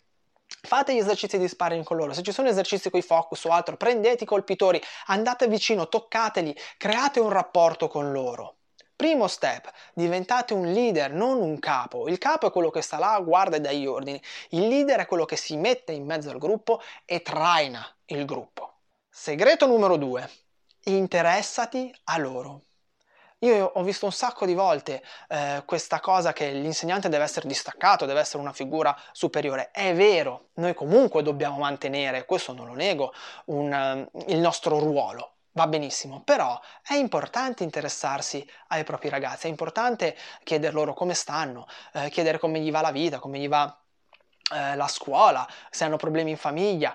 Fate 0.62 0.94
gli 0.94 0.98
esercizi 0.98 1.38
di 1.38 1.48
sparring 1.48 1.84
con 1.84 1.96
loro, 1.96 2.12
se 2.12 2.22
ci 2.22 2.32
sono 2.32 2.48
esercizi 2.48 2.90
con 2.90 2.98
i 2.98 3.02
focus 3.02 3.44
o 3.44 3.50
altro, 3.50 3.76
prendete 3.76 4.24
i 4.24 4.26
colpitori, 4.26 4.82
andate 5.06 5.46
vicino, 5.46 5.88
toccateli, 5.88 6.54
create 6.76 7.20
un 7.20 7.30
rapporto 7.30 7.88
con 7.88 8.12
loro. 8.12 8.56
Primo 9.00 9.28
step, 9.28 9.72
diventate 9.94 10.52
un 10.52 10.70
leader, 10.72 11.10
non 11.10 11.40
un 11.40 11.58
capo. 11.58 12.06
Il 12.06 12.18
capo 12.18 12.48
è 12.48 12.50
quello 12.50 12.68
che 12.68 12.82
sta 12.82 12.98
là, 12.98 13.18
guarda 13.20 13.56
e 13.56 13.60
dà 13.60 13.72
gli 13.72 13.86
ordini. 13.86 14.20
Il 14.50 14.68
leader 14.68 15.00
è 15.00 15.06
quello 15.06 15.24
che 15.24 15.36
si 15.36 15.56
mette 15.56 15.92
in 15.92 16.04
mezzo 16.04 16.28
al 16.28 16.36
gruppo 16.36 16.82
e 17.06 17.22
traina 17.22 17.82
il 18.04 18.26
gruppo. 18.26 18.80
Segreto 19.08 19.66
numero 19.66 19.96
due, 19.96 20.28
interessati 20.84 21.90
a 22.04 22.18
loro. 22.18 22.64
Io 23.38 23.72
ho 23.72 23.82
visto 23.82 24.04
un 24.04 24.12
sacco 24.12 24.44
di 24.44 24.52
volte 24.52 25.02
eh, 25.28 25.62
questa 25.64 25.98
cosa 26.00 26.34
che 26.34 26.50
l'insegnante 26.50 27.08
deve 27.08 27.24
essere 27.24 27.48
distaccato, 27.48 28.04
deve 28.04 28.20
essere 28.20 28.42
una 28.42 28.52
figura 28.52 28.94
superiore. 29.12 29.70
È 29.70 29.94
vero, 29.94 30.48
noi 30.56 30.74
comunque 30.74 31.22
dobbiamo 31.22 31.56
mantenere, 31.56 32.26
questo 32.26 32.52
non 32.52 32.66
lo 32.66 32.74
nego, 32.74 33.14
un, 33.46 34.08
uh, 34.12 34.20
il 34.26 34.40
nostro 34.40 34.78
ruolo. 34.78 35.36
Va 35.52 35.66
benissimo, 35.66 36.22
però 36.22 36.60
è 36.82 36.94
importante 36.94 37.64
interessarsi 37.64 38.48
ai 38.68 38.84
propri 38.84 39.08
ragazzi, 39.08 39.46
è 39.46 39.50
importante 39.50 40.16
chiedere 40.44 40.72
loro 40.72 40.94
come 40.94 41.14
stanno, 41.14 41.66
eh, 41.92 42.08
chiedere 42.10 42.38
come 42.38 42.60
gli 42.60 42.70
va 42.70 42.80
la 42.80 42.92
vita, 42.92 43.18
come 43.18 43.38
gli 43.38 43.48
va 43.48 43.82
eh, 44.54 44.76
la 44.76 44.86
scuola, 44.88 45.46
se 45.70 45.84
hanno 45.84 45.96
problemi 45.96 46.30
in 46.30 46.36
famiglia, 46.36 46.94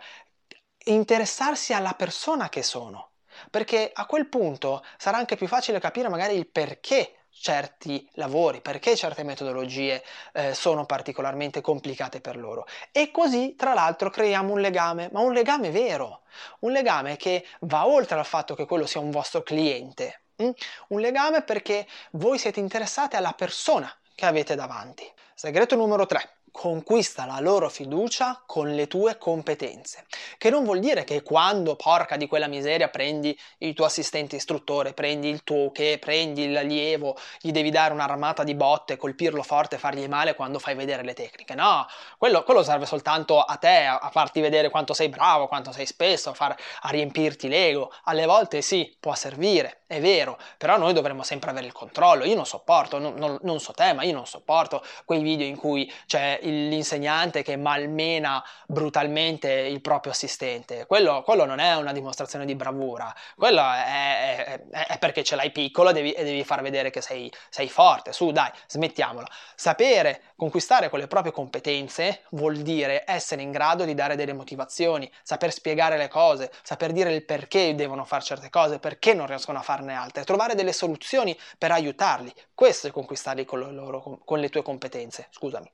interessarsi 0.85 1.73
alla 1.73 1.93
persona 1.93 2.47
che 2.49 2.63
sono 2.63 3.11
perché 3.49 3.91
a 3.93 4.05
quel 4.05 4.27
punto 4.27 4.83
sarà 4.97 5.17
anche 5.17 5.35
più 5.35 5.47
facile 5.47 5.79
capire 5.79 6.09
magari 6.09 6.35
il 6.35 6.47
perché 6.47 7.24
certi 7.37 8.07
lavori, 8.13 8.61
perché 8.61 8.95
certe 8.95 9.23
metodologie 9.23 10.03
eh, 10.33 10.53
sono 10.53 10.85
particolarmente 10.85 11.61
complicate 11.61 12.21
per 12.21 12.37
loro. 12.37 12.65
E 12.91 13.11
così, 13.11 13.55
tra 13.55 13.73
l'altro, 13.73 14.09
creiamo 14.09 14.53
un 14.53 14.61
legame, 14.61 15.09
ma 15.11 15.19
un 15.19 15.33
legame 15.33 15.69
vero, 15.69 16.21
un 16.59 16.71
legame 16.71 17.17
che 17.17 17.45
va 17.61 17.85
oltre 17.85 18.17
al 18.17 18.25
fatto 18.25 18.55
che 18.55 18.65
quello 18.65 18.85
sia 18.85 19.01
un 19.01 19.11
vostro 19.11 19.43
cliente, 19.43 20.21
hm? 20.37 20.49
un 20.89 20.99
legame 20.99 21.41
perché 21.43 21.87
voi 22.11 22.37
siete 22.37 22.59
interessati 22.59 23.15
alla 23.15 23.33
persona 23.33 23.93
che 24.15 24.25
avete 24.25 24.55
davanti. 24.55 25.09
Segreto 25.33 25.75
numero 25.75 26.05
3 26.05 26.34
conquista 26.55 27.25
la 27.25 27.41
loro 27.41 27.69
fiducia 27.69 28.41
con 28.45 28.73
le 28.73 28.87
tue 28.87 29.17
competenze. 29.17 30.05
Che 30.37 30.49
non 30.49 30.63
vuol 30.63 30.79
dire 30.79 31.03
che 31.03 31.21
quando, 31.21 31.75
porca 31.75 32.15
di 32.15 32.27
quella 32.27 32.47
miseria, 32.47 32.87
prendi 32.87 33.37
il 33.57 33.73
tuo 33.73 33.83
assistente 33.83 34.37
istruttore, 34.37 34.93
prendi 34.93 35.27
il 35.27 35.43
tuo 35.43 35.71
che, 35.71 35.97
prendi 35.99 36.43
il 36.43 36.55
allievo, 36.55 37.17
gli 37.41 37.51
devi 37.51 37.71
dare 37.71 37.93
un'armata 37.93 38.43
di 38.43 38.55
botte, 38.55 38.95
colpirlo 38.95 39.43
forte, 39.43 39.77
fargli 39.77 40.07
male 40.07 40.33
quando 40.33 40.57
fai 40.57 40.75
vedere 40.75 41.03
le 41.03 41.13
tecniche. 41.13 41.55
No, 41.55 41.85
quello, 42.17 42.43
quello 42.43 42.63
serve 42.63 42.85
soltanto 42.85 43.41
a 43.41 43.57
te, 43.57 43.83
a, 43.83 43.97
a, 43.97 44.09
farti 44.09 44.39
vedere 44.39 44.69
quanto 44.69 44.93
sei 44.93 45.09
bravo, 45.09 45.47
quanto 45.47 45.73
sei 45.73 45.85
spesso, 45.85 46.29
a, 46.29 46.33
far, 46.33 46.55
a 46.83 46.89
riempirti 46.89 47.49
l'ego. 47.49 47.91
Alle 48.05 48.25
volte 48.25 48.61
sì, 48.61 48.95
può 48.97 49.13
servire, 49.13 49.81
è 49.87 49.99
vero, 50.01 50.37
però 50.57 50.77
noi 50.77 50.93
dovremmo 50.93 51.21
sempre 51.21 51.51
avere 51.51 51.67
il 51.67 51.71
controllo. 51.71 52.25
Io 52.25 52.35
non 52.35 52.45
sopporto, 52.45 52.97
non, 52.97 53.13
non, 53.15 53.37
non 53.43 53.59
so 53.59 53.71
te, 53.71 53.93
ma 53.93 54.03
io 54.03 54.13
non 54.13 54.25
sopporto 54.25 54.83
quei 55.05 55.21
video 55.21 55.45
in 55.45 55.55
cui 55.55 55.91
c'è 56.07 56.39
l'insegnante 56.41 57.43
che 57.43 57.55
malmena 57.55 58.43
brutalmente 58.67 59.51
il 59.51 59.81
proprio 59.81 60.11
assistente. 60.11 60.85
Quello, 60.87 61.21
quello, 61.21 61.45
non 61.45 61.59
è 61.59 61.75
una 61.75 61.91
dimostrazione 61.91 62.45
di 62.45 62.55
bravura, 62.55 63.13
quello 63.35 63.61
è, 63.61 64.61
è, 64.71 64.85
è 64.87 64.97
perché 64.97 65.23
ce 65.23 65.35
l'hai 65.35 65.51
piccolo 65.51 65.89
e 65.89 65.93
devi, 65.93 66.11
e 66.13 66.23
devi 66.23 66.43
far 66.43 66.61
vedere 66.63 66.89
che 66.89 67.01
sei, 67.01 67.31
sei 67.49 67.69
forte. 67.69 68.11
Su, 68.11 68.31
dai, 68.31 68.49
smettiamola. 68.67 69.27
Sapere 69.55 70.33
conquistare 70.35 70.89
con 70.89 70.99
le 70.99 71.07
proprie 71.07 71.31
competenze 71.31 72.23
vuol 72.31 72.57
dire 72.57 73.03
essere 73.05 73.41
in 73.41 73.51
grado 73.51 73.85
di 73.85 73.93
dare 73.93 74.15
delle 74.15 74.33
motivazioni, 74.33 75.09
saper 75.21 75.51
spiegare 75.51 75.97
le 75.97 76.07
cose, 76.07 76.51
saper 76.63 76.91
dire 76.91 77.13
il 77.13 77.23
perché 77.23 77.75
devono 77.75 78.03
fare 78.03 78.23
certe 78.23 78.49
cose, 78.49 78.79
perché 78.79 79.13
non 79.13 79.27
riescono 79.27 79.59
a 79.59 79.61
farne 79.75 79.93
altre, 79.93 80.23
trovare 80.23 80.55
delle 80.55 80.73
soluzioni 80.73 81.37
per 81.57 81.71
aiutarli. 81.71 82.33
Questo 82.53 82.87
è 82.87 82.91
conquistarli 82.91 83.43
con, 83.45 83.59
loro, 83.73 84.21
con 84.23 84.39
le 84.39 84.49
tue 84.49 84.61
competenze. 84.61 85.27
Scusami. 85.31 85.69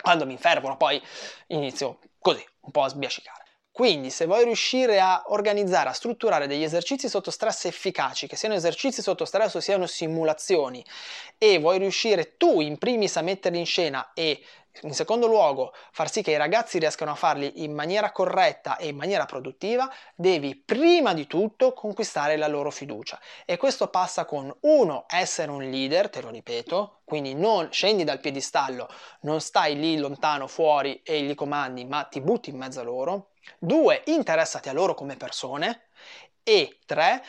Quando 0.00 0.26
mi 0.26 0.32
infervono 0.32 0.76
poi 0.76 1.02
inizio 1.48 1.98
così, 2.18 2.44
un 2.60 2.70
po' 2.70 2.82
a 2.82 2.88
sbiascicare. 2.88 3.44
Quindi 3.72 4.10
se 4.10 4.24
vuoi 4.24 4.44
riuscire 4.44 5.00
a 5.00 5.24
organizzare, 5.26 5.90
a 5.90 5.92
strutturare 5.92 6.46
degli 6.46 6.62
esercizi 6.62 7.08
sotto 7.08 7.30
stress 7.30 7.66
efficaci, 7.66 8.26
che 8.26 8.36
siano 8.36 8.54
esercizi 8.54 9.02
sotto 9.02 9.24
stress 9.24 9.54
o 9.54 9.60
siano 9.60 9.86
simulazioni, 9.86 10.84
e 11.36 11.58
vuoi 11.58 11.78
riuscire 11.78 12.36
tu 12.36 12.60
in 12.60 12.78
primis 12.78 13.16
a 13.16 13.22
metterli 13.22 13.58
in 13.58 13.66
scena 13.66 14.12
e 14.14 14.42
in 14.82 14.94
secondo 14.94 15.26
luogo, 15.26 15.72
far 15.92 16.10
sì 16.10 16.22
che 16.22 16.32
i 16.32 16.36
ragazzi 16.36 16.78
riescano 16.78 17.12
a 17.12 17.14
farli 17.14 17.64
in 17.64 17.72
maniera 17.72 18.12
corretta 18.12 18.76
e 18.76 18.88
in 18.88 18.96
maniera 18.96 19.24
produttiva, 19.24 19.90
devi 20.14 20.56
prima 20.56 21.14
di 21.14 21.26
tutto 21.26 21.72
conquistare 21.72 22.36
la 22.36 22.46
loro 22.46 22.70
fiducia. 22.70 23.20
E 23.44 23.56
questo 23.56 23.88
passa 23.88 24.24
con 24.24 24.54
uno, 24.60 25.04
essere 25.08 25.50
un 25.50 25.68
leader, 25.68 26.10
te 26.10 26.20
lo 26.20 26.30
ripeto, 26.30 27.00
quindi 27.04 27.34
non 27.34 27.70
scendi 27.72 28.04
dal 28.04 28.20
piedistallo, 28.20 28.88
non 29.20 29.40
stai 29.40 29.78
lì 29.78 29.96
lontano 29.96 30.46
fuori 30.46 31.02
e 31.02 31.22
gli 31.22 31.34
comandi, 31.34 31.84
ma 31.84 32.04
ti 32.04 32.20
butti 32.20 32.50
in 32.50 32.56
mezzo 32.56 32.80
a 32.80 32.84
loro. 32.84 33.30
Due, 33.58 34.02
interessati 34.06 34.68
a 34.68 34.72
loro 34.72 34.94
come 34.94 35.16
persone. 35.16 35.88
E 36.42 36.78
tre, 36.86 37.22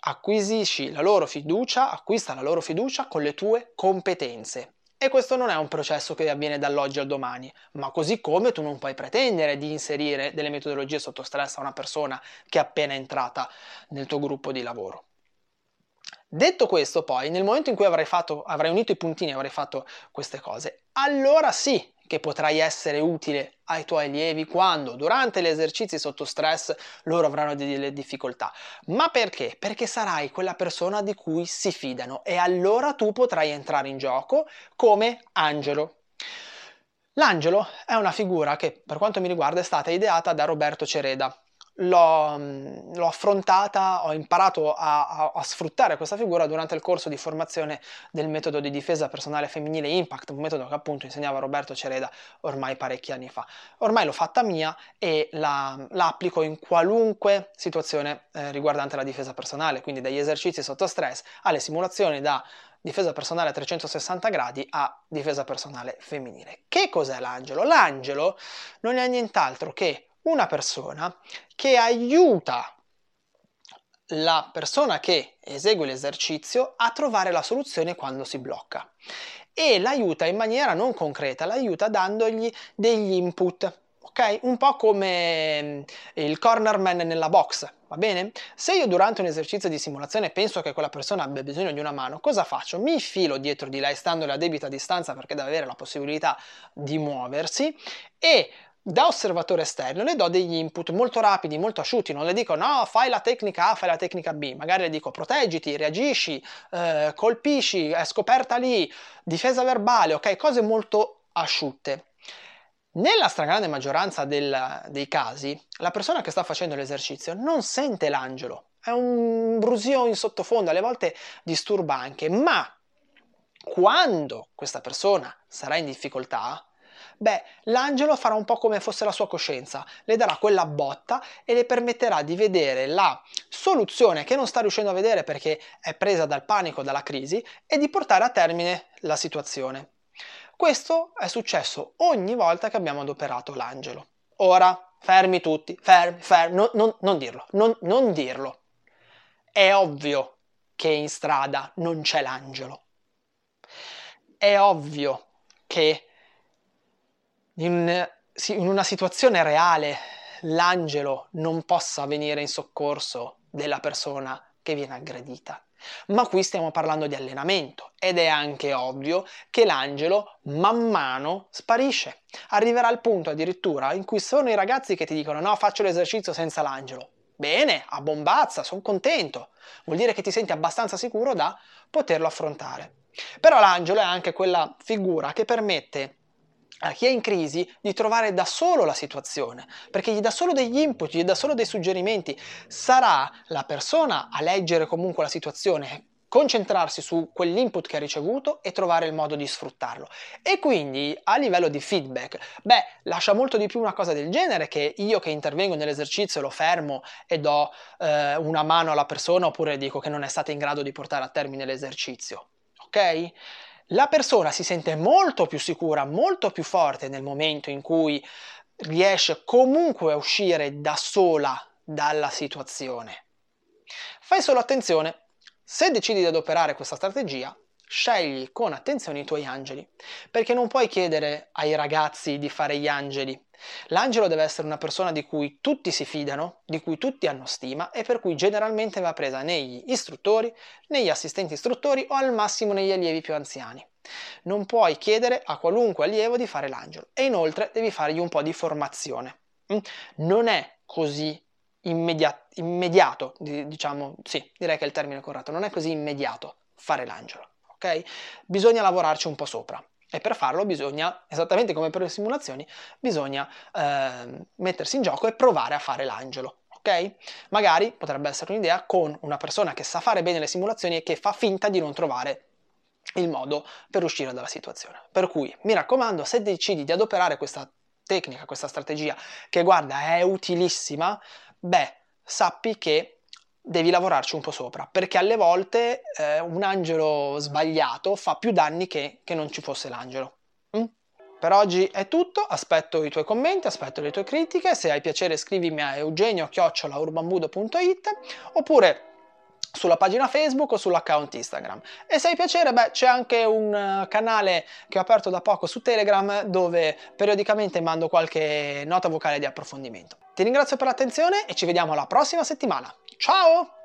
acquisisci 0.00 0.90
la 0.90 1.00
loro 1.00 1.26
fiducia, 1.26 1.90
acquista 1.90 2.34
la 2.34 2.42
loro 2.42 2.60
fiducia 2.60 3.06
con 3.06 3.22
le 3.22 3.34
tue 3.34 3.72
competenze. 3.74 4.74
E 5.02 5.08
questo 5.08 5.34
non 5.34 5.50
è 5.50 5.56
un 5.56 5.66
processo 5.66 6.14
che 6.14 6.30
avviene 6.30 6.60
dall'oggi 6.60 7.00
al 7.00 7.08
domani, 7.08 7.52
ma 7.72 7.90
così 7.90 8.20
come 8.20 8.52
tu 8.52 8.62
non 8.62 8.78
puoi 8.78 8.94
pretendere 8.94 9.58
di 9.58 9.72
inserire 9.72 10.32
delle 10.32 10.48
metodologie 10.48 11.00
sotto 11.00 11.24
stress 11.24 11.56
a 11.56 11.60
una 11.60 11.72
persona 11.72 12.22
che 12.48 12.60
è 12.60 12.62
appena 12.62 12.94
entrata 12.94 13.50
nel 13.88 14.06
tuo 14.06 14.20
gruppo 14.20 14.52
di 14.52 14.62
lavoro. 14.62 15.06
Detto 16.28 16.68
questo, 16.68 17.02
poi, 17.02 17.30
nel 17.30 17.42
momento 17.42 17.68
in 17.68 17.74
cui 17.74 17.84
avrai, 17.84 18.04
fatto, 18.04 18.44
avrai 18.44 18.70
unito 18.70 18.92
i 18.92 18.96
puntini 18.96 19.32
e 19.32 19.34
avrai 19.34 19.50
fatto 19.50 19.88
queste 20.12 20.38
cose, 20.38 20.82
allora 20.92 21.50
sì 21.50 21.92
che 22.12 22.20
potrai 22.20 22.58
essere 22.58 23.00
utile 23.00 23.60
ai 23.64 23.86
tuoi 23.86 24.04
allievi 24.04 24.44
quando 24.44 24.96
durante 24.96 25.40
gli 25.40 25.46
esercizi 25.46 25.98
sotto 25.98 26.26
stress 26.26 26.74
loro 27.04 27.26
avranno 27.26 27.54
delle 27.54 27.90
difficoltà. 27.94 28.52
Ma 28.88 29.08
perché? 29.08 29.56
Perché 29.58 29.86
sarai 29.86 30.30
quella 30.30 30.52
persona 30.52 31.00
di 31.00 31.14
cui 31.14 31.46
si 31.46 31.72
fidano 31.72 32.22
e 32.22 32.36
allora 32.36 32.92
tu 32.92 33.12
potrai 33.12 33.48
entrare 33.48 33.88
in 33.88 33.96
gioco 33.96 34.46
come 34.76 35.22
angelo. 35.32 36.00
L'angelo 37.14 37.66
è 37.86 37.94
una 37.94 38.12
figura 38.12 38.56
che 38.56 38.82
per 38.84 38.98
quanto 38.98 39.18
mi 39.22 39.28
riguarda 39.28 39.60
è 39.60 39.64
stata 39.64 39.90
ideata 39.90 40.34
da 40.34 40.44
Roberto 40.44 40.84
Cereda, 40.84 41.34
l'ho, 41.76 42.36
mm, 42.38 42.94
l'ho 42.94 43.06
affrontata, 43.06 44.04
ho 44.04 44.12
imparato 44.12 44.74
a, 44.74 45.06
a, 45.08 45.32
a, 45.34 45.42
sfruttare 45.42 45.96
questa 45.96 46.16
figura 46.16 46.46
durante 46.46 46.74
il 46.74 46.80
corso 46.80 47.08
di 47.08 47.16
formazione 47.16 47.80
del 48.10 48.28
metodo 48.28 48.60
di 48.60 48.70
difesa 48.70 49.08
personale 49.08 49.48
femminile 49.48 49.88
Impact, 49.88 50.30
un 50.30 50.40
metodo 50.40 50.66
che 50.66 50.74
appunto 50.74 51.06
insegnava 51.06 51.38
Roberto 51.38 51.74
Cereda 51.74 52.10
ormai 52.40 52.76
parecchi 52.76 53.12
anni 53.12 53.28
fa. 53.28 53.46
Ormai 53.78 54.04
l'ho 54.04 54.12
fatta 54.12 54.42
mia 54.42 54.76
e 54.98 55.28
la, 55.32 55.86
la 55.90 56.08
applico 56.08 56.42
in 56.42 56.58
qualunque 56.58 57.50
situazione 57.56 58.24
eh, 58.32 58.50
riguardante 58.52 58.96
la 58.96 59.04
difesa 59.04 59.32
personale, 59.34 59.80
quindi 59.80 60.00
dagli 60.00 60.18
esercizi 60.18 60.62
sotto 60.62 60.86
stress 60.86 61.22
alle 61.42 61.60
simulazioni 61.60 62.20
da 62.20 62.44
difesa 62.80 63.12
personale 63.12 63.50
a 63.50 63.52
360 63.52 64.28
gradi 64.28 64.66
a 64.70 65.02
difesa 65.06 65.44
personale 65.44 65.96
femminile. 66.00 66.62
Che 66.68 66.88
cos'è 66.88 67.20
l'angelo? 67.20 67.62
L'angelo 67.62 68.36
non 68.80 68.96
è 68.98 69.06
nient'altro 69.06 69.72
che 69.72 70.08
una 70.22 70.46
persona 70.46 71.14
che 71.54 71.76
aiuta 71.76 72.74
la 74.14 74.50
persona 74.52 75.00
che 75.00 75.36
esegue 75.40 75.86
l'esercizio 75.86 76.74
a 76.76 76.90
trovare 76.90 77.30
la 77.30 77.42
soluzione 77.42 77.94
quando 77.94 78.24
si 78.24 78.38
blocca 78.38 78.90
e 79.54 79.78
l'aiuta 79.78 80.26
in 80.26 80.36
maniera 80.36 80.74
non 80.74 80.94
concreta, 80.94 81.44
l'aiuta 81.44 81.88
dandogli 81.88 82.50
degli 82.74 83.12
input, 83.12 83.80
ok? 84.00 84.38
Un 84.42 84.56
po' 84.56 84.76
come 84.76 85.62
mm, 85.62 85.82
il 86.14 86.38
cornerman 86.38 86.98
nella 86.98 87.28
box, 87.28 87.70
va 87.88 87.96
bene? 87.96 88.32
Se 88.54 88.74
io 88.74 88.86
durante 88.86 89.20
un 89.20 89.26
esercizio 89.26 89.68
di 89.68 89.78
simulazione 89.78 90.30
penso 90.30 90.62
che 90.62 90.72
quella 90.72 90.88
persona 90.88 91.24
abbia 91.24 91.42
bisogno 91.42 91.72
di 91.72 91.80
una 91.80 91.92
mano, 91.92 92.20
cosa 92.20 92.44
faccio? 92.44 92.78
Mi 92.78 92.92
infilo 92.92 93.36
dietro 93.36 93.68
di 93.68 93.78
lei 93.78 93.94
standole 93.94 94.32
a 94.32 94.36
debita 94.36 94.68
distanza 94.68 95.14
perché 95.14 95.34
deve 95.34 95.48
avere 95.48 95.66
la 95.66 95.74
possibilità 95.74 96.38
di 96.72 96.96
muoversi 96.96 97.76
e 98.18 98.50
da 98.82 99.06
osservatore 99.06 99.62
esterno 99.62 100.02
le 100.02 100.16
do 100.16 100.28
degli 100.28 100.54
input 100.54 100.90
molto 100.90 101.20
rapidi, 101.20 101.56
molto 101.56 101.80
asciutti, 101.80 102.12
non 102.12 102.24
le 102.24 102.32
dico 102.32 102.56
no, 102.56 102.84
fai 102.84 103.08
la 103.08 103.20
tecnica 103.20 103.70
A, 103.70 103.74
fai 103.76 103.88
la 103.88 103.96
tecnica 103.96 104.32
B, 104.32 104.54
magari 104.56 104.82
le 104.82 104.90
dico 104.90 105.12
proteggiti, 105.12 105.76
reagisci, 105.76 106.42
eh, 106.70 107.12
colpisci, 107.14 107.90
è 107.90 108.04
scoperta 108.04 108.56
lì, 108.56 108.90
difesa 109.22 109.62
verbale, 109.62 110.14
ok? 110.14 110.36
Cose 110.36 110.62
molto 110.62 111.20
asciutte. 111.32 112.06
Nella 112.94 113.28
stragrande 113.28 113.68
maggioranza 113.68 114.24
del, 114.24 114.82
dei 114.88 115.08
casi, 115.08 115.58
la 115.78 115.90
persona 115.90 116.20
che 116.20 116.30
sta 116.30 116.42
facendo 116.42 116.74
l'esercizio 116.74 117.32
non 117.34 117.62
sente 117.62 118.08
l'angelo, 118.08 118.64
è 118.82 118.90
un 118.90 119.58
brusio 119.60 120.06
in 120.06 120.16
sottofondo, 120.16 120.70
alle 120.70 120.80
volte 120.80 121.14
disturba 121.44 121.94
anche, 121.94 122.28
ma 122.28 122.68
quando 123.62 124.48
questa 124.54 124.80
persona 124.80 125.34
sarà 125.46 125.76
in 125.76 125.86
difficoltà, 125.86 126.66
beh, 127.22 127.42
l'angelo 127.64 128.16
farà 128.16 128.34
un 128.34 128.44
po' 128.44 128.58
come 128.58 128.80
fosse 128.80 129.04
la 129.04 129.12
sua 129.12 129.28
coscienza, 129.28 129.86
le 130.04 130.16
darà 130.16 130.36
quella 130.36 130.66
botta 130.66 131.22
e 131.44 131.54
le 131.54 131.64
permetterà 131.64 132.22
di 132.22 132.34
vedere 132.34 132.86
la 132.86 133.20
soluzione 133.48 134.24
che 134.24 134.36
non 134.36 134.46
sta 134.46 134.60
riuscendo 134.60 134.90
a 134.90 134.94
vedere 134.94 135.22
perché 135.22 135.60
è 135.80 135.94
presa 135.94 136.26
dal 136.26 136.44
panico, 136.44 136.82
dalla 136.82 137.02
crisi, 137.02 137.44
e 137.66 137.78
di 137.78 137.88
portare 137.88 138.24
a 138.24 138.30
termine 138.30 138.86
la 139.00 139.16
situazione. 139.16 139.90
Questo 140.56 141.12
è 141.16 141.28
successo 141.28 141.94
ogni 141.98 142.34
volta 142.34 142.68
che 142.68 142.76
abbiamo 142.76 143.00
adoperato 143.00 143.54
l'angelo. 143.54 144.08
Ora, 144.36 144.94
fermi 144.98 145.40
tutti, 145.40 145.78
fermi, 145.80 146.20
fermi, 146.20 146.56
non, 146.56 146.70
non, 146.74 146.94
non 147.00 147.18
dirlo, 147.18 147.46
non, 147.52 147.76
non 147.82 148.12
dirlo. 148.12 148.62
È 149.50 149.72
ovvio 149.72 150.38
che 150.74 150.88
in 150.88 151.08
strada 151.08 151.72
non 151.76 152.02
c'è 152.02 152.22
l'angelo. 152.22 152.82
È 154.36 154.58
ovvio 154.58 155.26
che 155.66 156.06
in, 157.54 158.08
in 158.48 158.66
una 158.66 158.82
situazione 158.82 159.42
reale 159.42 159.96
l'angelo 160.42 161.28
non 161.32 161.64
possa 161.64 162.06
venire 162.06 162.40
in 162.40 162.48
soccorso 162.48 163.38
della 163.50 163.80
persona 163.80 164.42
che 164.62 164.74
viene 164.74 164.94
aggredita. 164.94 165.62
Ma 166.08 166.26
qui 166.28 166.44
stiamo 166.44 166.70
parlando 166.70 167.08
di 167.08 167.16
allenamento 167.16 167.92
ed 167.98 168.16
è 168.18 168.28
anche 168.28 168.72
ovvio 168.72 169.26
che 169.50 169.64
l'angelo 169.64 170.38
man 170.42 170.88
mano 170.90 171.48
sparisce. 171.50 172.22
Arriverà 172.50 172.88
il 172.90 173.00
punto 173.00 173.30
addirittura 173.30 173.92
in 173.92 174.04
cui 174.04 174.20
sono 174.20 174.48
i 174.48 174.54
ragazzi 174.54 174.94
che 174.94 175.06
ti 175.06 175.14
dicono 175.14 175.40
no, 175.40 175.56
faccio 175.56 175.82
l'esercizio 175.82 176.32
senza 176.32 176.62
l'angelo. 176.62 177.10
Bene, 177.34 177.84
a 177.88 178.00
bombazza, 178.00 178.62
sono 178.62 178.80
contento. 178.80 179.48
Vuol 179.84 179.98
dire 179.98 180.12
che 180.12 180.22
ti 180.22 180.30
senti 180.30 180.52
abbastanza 180.52 180.96
sicuro 180.96 181.34
da 181.34 181.58
poterlo 181.90 182.28
affrontare. 182.28 182.94
Però 183.40 183.58
l'angelo 183.58 183.98
è 183.98 184.04
anche 184.04 184.32
quella 184.32 184.74
figura 184.78 185.32
che 185.32 185.44
permette 185.44 186.18
a 186.84 186.92
chi 186.92 187.06
è 187.06 187.10
in 187.10 187.20
crisi 187.20 187.68
di 187.80 187.92
trovare 187.92 188.34
da 188.34 188.44
solo 188.44 188.84
la 188.84 188.94
situazione, 188.94 189.66
perché 189.90 190.12
gli 190.12 190.20
dà 190.20 190.30
solo 190.30 190.52
degli 190.52 190.78
input, 190.78 191.12
gli 191.12 191.24
dà 191.24 191.34
solo 191.34 191.54
dei 191.54 191.66
suggerimenti. 191.66 192.38
Sarà 192.66 193.30
la 193.46 193.64
persona 193.64 194.28
a 194.30 194.42
leggere 194.42 194.86
comunque 194.86 195.22
la 195.22 195.28
situazione, 195.28 196.06
concentrarsi 196.32 197.02
su 197.02 197.30
quell'input 197.32 197.86
che 197.86 197.96
ha 197.96 198.00
ricevuto 198.00 198.62
e 198.62 198.72
trovare 198.72 199.06
il 199.06 199.12
modo 199.12 199.36
di 199.36 199.46
sfruttarlo. 199.46 200.08
E 200.42 200.58
quindi 200.58 201.16
a 201.24 201.36
livello 201.36 201.68
di 201.68 201.78
feedback, 201.80 202.38
beh, 202.62 202.84
lascia 203.02 203.34
molto 203.34 203.58
di 203.58 203.66
più 203.66 203.80
una 203.80 203.92
cosa 203.92 204.12
del 204.12 204.30
genere 204.30 204.66
che 204.66 204.94
io 204.96 205.20
che 205.20 205.30
intervengo 205.30 205.74
nell'esercizio 205.76 206.40
lo 206.40 206.50
fermo 206.50 207.02
e 207.26 207.38
do 207.38 207.70
eh, 207.98 208.36
una 208.36 208.62
mano 208.62 208.92
alla 208.92 209.04
persona 209.04 209.46
oppure 209.46 209.76
dico 209.76 209.98
che 209.98 210.08
non 210.08 210.22
è 210.22 210.28
stata 210.28 210.50
in 210.50 210.58
grado 210.58 210.82
di 210.82 210.90
portare 210.90 211.22
a 211.22 211.28
termine 211.28 211.66
l'esercizio. 211.66 212.48
Ok? 212.86 213.30
La 213.92 214.06
persona 214.06 214.50
si 214.50 214.64
sente 214.64 214.96
molto 214.96 215.46
più 215.46 215.58
sicura, 215.58 216.04
molto 216.04 216.50
più 216.50 216.62
forte 216.62 217.08
nel 217.08 217.22
momento 217.22 217.70
in 217.70 217.80
cui 217.80 218.22
riesce 218.76 219.42
comunque 219.44 220.12
a 220.12 220.16
uscire 220.16 220.80
da 220.80 220.96
sola 220.96 221.60
dalla 221.82 222.30
situazione. 222.30 223.26
Fai 224.20 224.42
solo 224.42 224.58
attenzione, 224.58 225.28
se 225.62 225.90
decidi 225.90 226.20
di 226.20 226.26
adoperare 226.26 226.74
questa 226.74 226.96
strategia, 226.96 227.54
scegli 227.92 228.50
con 228.52 228.72
attenzione 228.72 229.20
i 229.20 229.24
tuoi 229.24 229.44
angeli, 229.44 229.86
perché 230.30 230.54
non 230.54 230.66
puoi 230.66 230.88
chiedere 230.88 231.50
ai 231.52 231.74
ragazzi 231.74 232.38
di 232.38 232.48
fare 232.48 232.78
gli 232.78 232.88
angeli. 232.88 233.38
L'angelo 233.88 234.28
deve 234.28 234.42
essere 234.42 234.66
una 234.66 234.78
persona 234.78 235.12
di 235.12 235.24
cui 235.24 235.58
tutti 235.60 235.90
si 235.90 236.06
fidano, 236.06 236.62
di 236.64 236.80
cui 236.80 236.96
tutti 236.96 237.26
hanno 237.26 237.44
stima 237.44 237.90
e 237.90 238.02
per 238.02 238.18
cui 238.18 238.34
generalmente 238.34 239.00
va 239.00 239.12
presa 239.12 239.42
negli 239.42 239.84
istruttori, 239.88 240.52
negli 240.88 241.10
assistenti 241.10 241.52
istruttori 241.52 242.06
o 242.08 242.14
al 242.14 242.32
massimo 242.32 242.72
negli 242.72 242.90
allievi 242.90 243.20
più 243.20 243.34
anziani. 243.34 243.86
Non 244.44 244.64
puoi 244.64 244.96
chiedere 244.96 245.42
a 245.44 245.58
qualunque 245.58 246.06
allievo 246.06 246.38
di 246.38 246.46
fare 246.46 246.68
l'angelo 246.68 247.08
e 247.12 247.26
inoltre 247.26 247.70
devi 247.74 247.90
fargli 247.90 248.18
un 248.18 248.30
po' 248.30 248.42
di 248.42 248.54
formazione. 248.54 249.40
Mm? 249.70 249.78
Non 250.16 250.46
è 250.48 250.78
così 250.86 251.40
immediato, 251.82 252.46
immediato 252.54 253.34
diciamo, 253.38 254.16
sì, 254.24 254.50
direi 254.56 254.78
che 254.78 254.84
è 254.84 254.86
il 254.86 254.94
termine 254.94 255.20
corretto, 255.20 255.52
non 255.52 255.62
è 255.62 255.70
così 255.70 255.90
immediato 255.90 256.56
fare 256.74 257.04
l'angelo 257.04 257.50
ok? 257.82 258.02
Bisogna 258.46 258.82
lavorarci 258.82 259.26
un 259.26 259.34
po' 259.34 259.46
sopra. 259.46 259.82
E 260.10 260.20
per 260.20 260.36
farlo 260.36 260.64
bisogna, 260.66 261.24
esattamente 261.26 261.72
come 261.72 261.90
per 261.90 262.02
le 262.02 262.08
simulazioni, 262.08 262.66
bisogna 263.00 263.48
eh, 263.72 264.46
mettersi 264.56 264.96
in 264.96 265.02
gioco 265.02 265.26
e 265.26 265.32
provare 265.32 265.74
a 265.74 265.78
fare 265.78 266.04
l'angelo. 266.04 266.58
Ok? 266.68 267.12
Magari 267.48 267.92
potrebbe 267.92 268.28
essere 268.28 268.52
un'idea 268.52 268.84
con 268.84 269.16
una 269.22 269.36
persona 269.38 269.72
che 269.72 269.84
sa 269.84 270.00
fare 270.00 270.22
bene 270.22 270.38
le 270.38 270.46
simulazioni 270.46 270.96
e 270.96 271.02
che 271.02 271.16
fa 271.16 271.32
finta 271.32 271.68
di 271.68 271.80
non 271.80 271.94
trovare 271.94 272.46
il 273.14 273.28
modo 273.28 273.66
per 273.90 274.04
uscire 274.04 274.32
dalla 274.32 274.46
situazione. 274.46 275.00
Per 275.10 275.28
cui 275.28 275.54
mi 275.62 275.72
raccomando, 275.72 276.24
se 276.24 276.42
decidi 276.42 276.84
di 276.84 276.92
adoperare 276.92 277.36
questa 277.38 277.70
tecnica, 278.04 278.44
questa 278.44 278.68
strategia, 278.68 279.16
che 279.48 279.62
guarda 279.62 280.16
è 280.16 280.22
utilissima, 280.22 281.18
beh, 281.58 281.94
sappi 282.22 282.76
che 282.76 283.21
devi 283.62 283.90
lavorarci 283.90 284.34
un 284.34 284.40
po' 284.40 284.50
sopra, 284.50 284.88
perché 284.90 285.18
alle 285.18 285.36
volte 285.36 286.02
eh, 286.18 286.40
un 286.40 286.62
angelo 286.62 287.36
sbagliato 287.38 288.16
fa 288.16 288.34
più 288.34 288.50
danni 288.50 288.88
che, 288.88 289.20
che 289.22 289.34
non 289.34 289.50
ci 289.50 289.62
fosse 289.62 289.88
l'angelo. 289.88 290.36
Mm? 290.76 290.84
Per 291.38 291.52
oggi 291.52 291.86
è 291.86 292.08
tutto, 292.08 292.40
aspetto 292.40 293.04
i 293.04 293.10
tuoi 293.10 293.24
commenti, 293.24 293.66
aspetto 293.66 294.00
le 294.00 294.10
tue 294.10 294.24
critiche, 294.24 294.74
se 294.74 294.90
hai 294.90 295.00
piacere 295.00 295.36
scrivimi 295.36 295.80
a 295.80 295.96
eugenio-urbanbudo.it 295.96 298.08
oppure 298.52 299.10
sulla 299.72 299.96
pagina 299.96 300.28
Facebook 300.28 300.72
o 300.72 300.76
sull'account 300.76 301.34
Instagram. 301.34 301.80
E 302.06 302.18
se 302.18 302.28
hai 302.28 302.36
piacere, 302.36 302.72
beh, 302.72 302.90
c'è 302.92 303.06
anche 303.06 303.44
un 303.44 303.72
uh, 303.72 304.06
canale 304.06 304.66
che 304.88 304.98
ho 304.98 305.00
aperto 305.00 305.30
da 305.30 305.40
poco 305.40 305.66
su 305.66 305.80
Telegram 305.80 306.42
dove 306.42 306.96
periodicamente 307.16 307.80
mando 307.80 308.08
qualche 308.08 308.84
nota 308.86 309.08
vocale 309.08 309.38
di 309.38 309.46
approfondimento. 309.46 310.16
Ti 310.34 310.42
ringrazio 310.42 310.76
per 310.76 310.86
l'attenzione 310.86 311.46
e 311.46 311.54
ci 311.54 311.66
vediamo 311.66 311.94
la 311.94 312.06
prossima 312.06 312.44
settimana. 312.44 312.94
Ciao! 313.22 313.81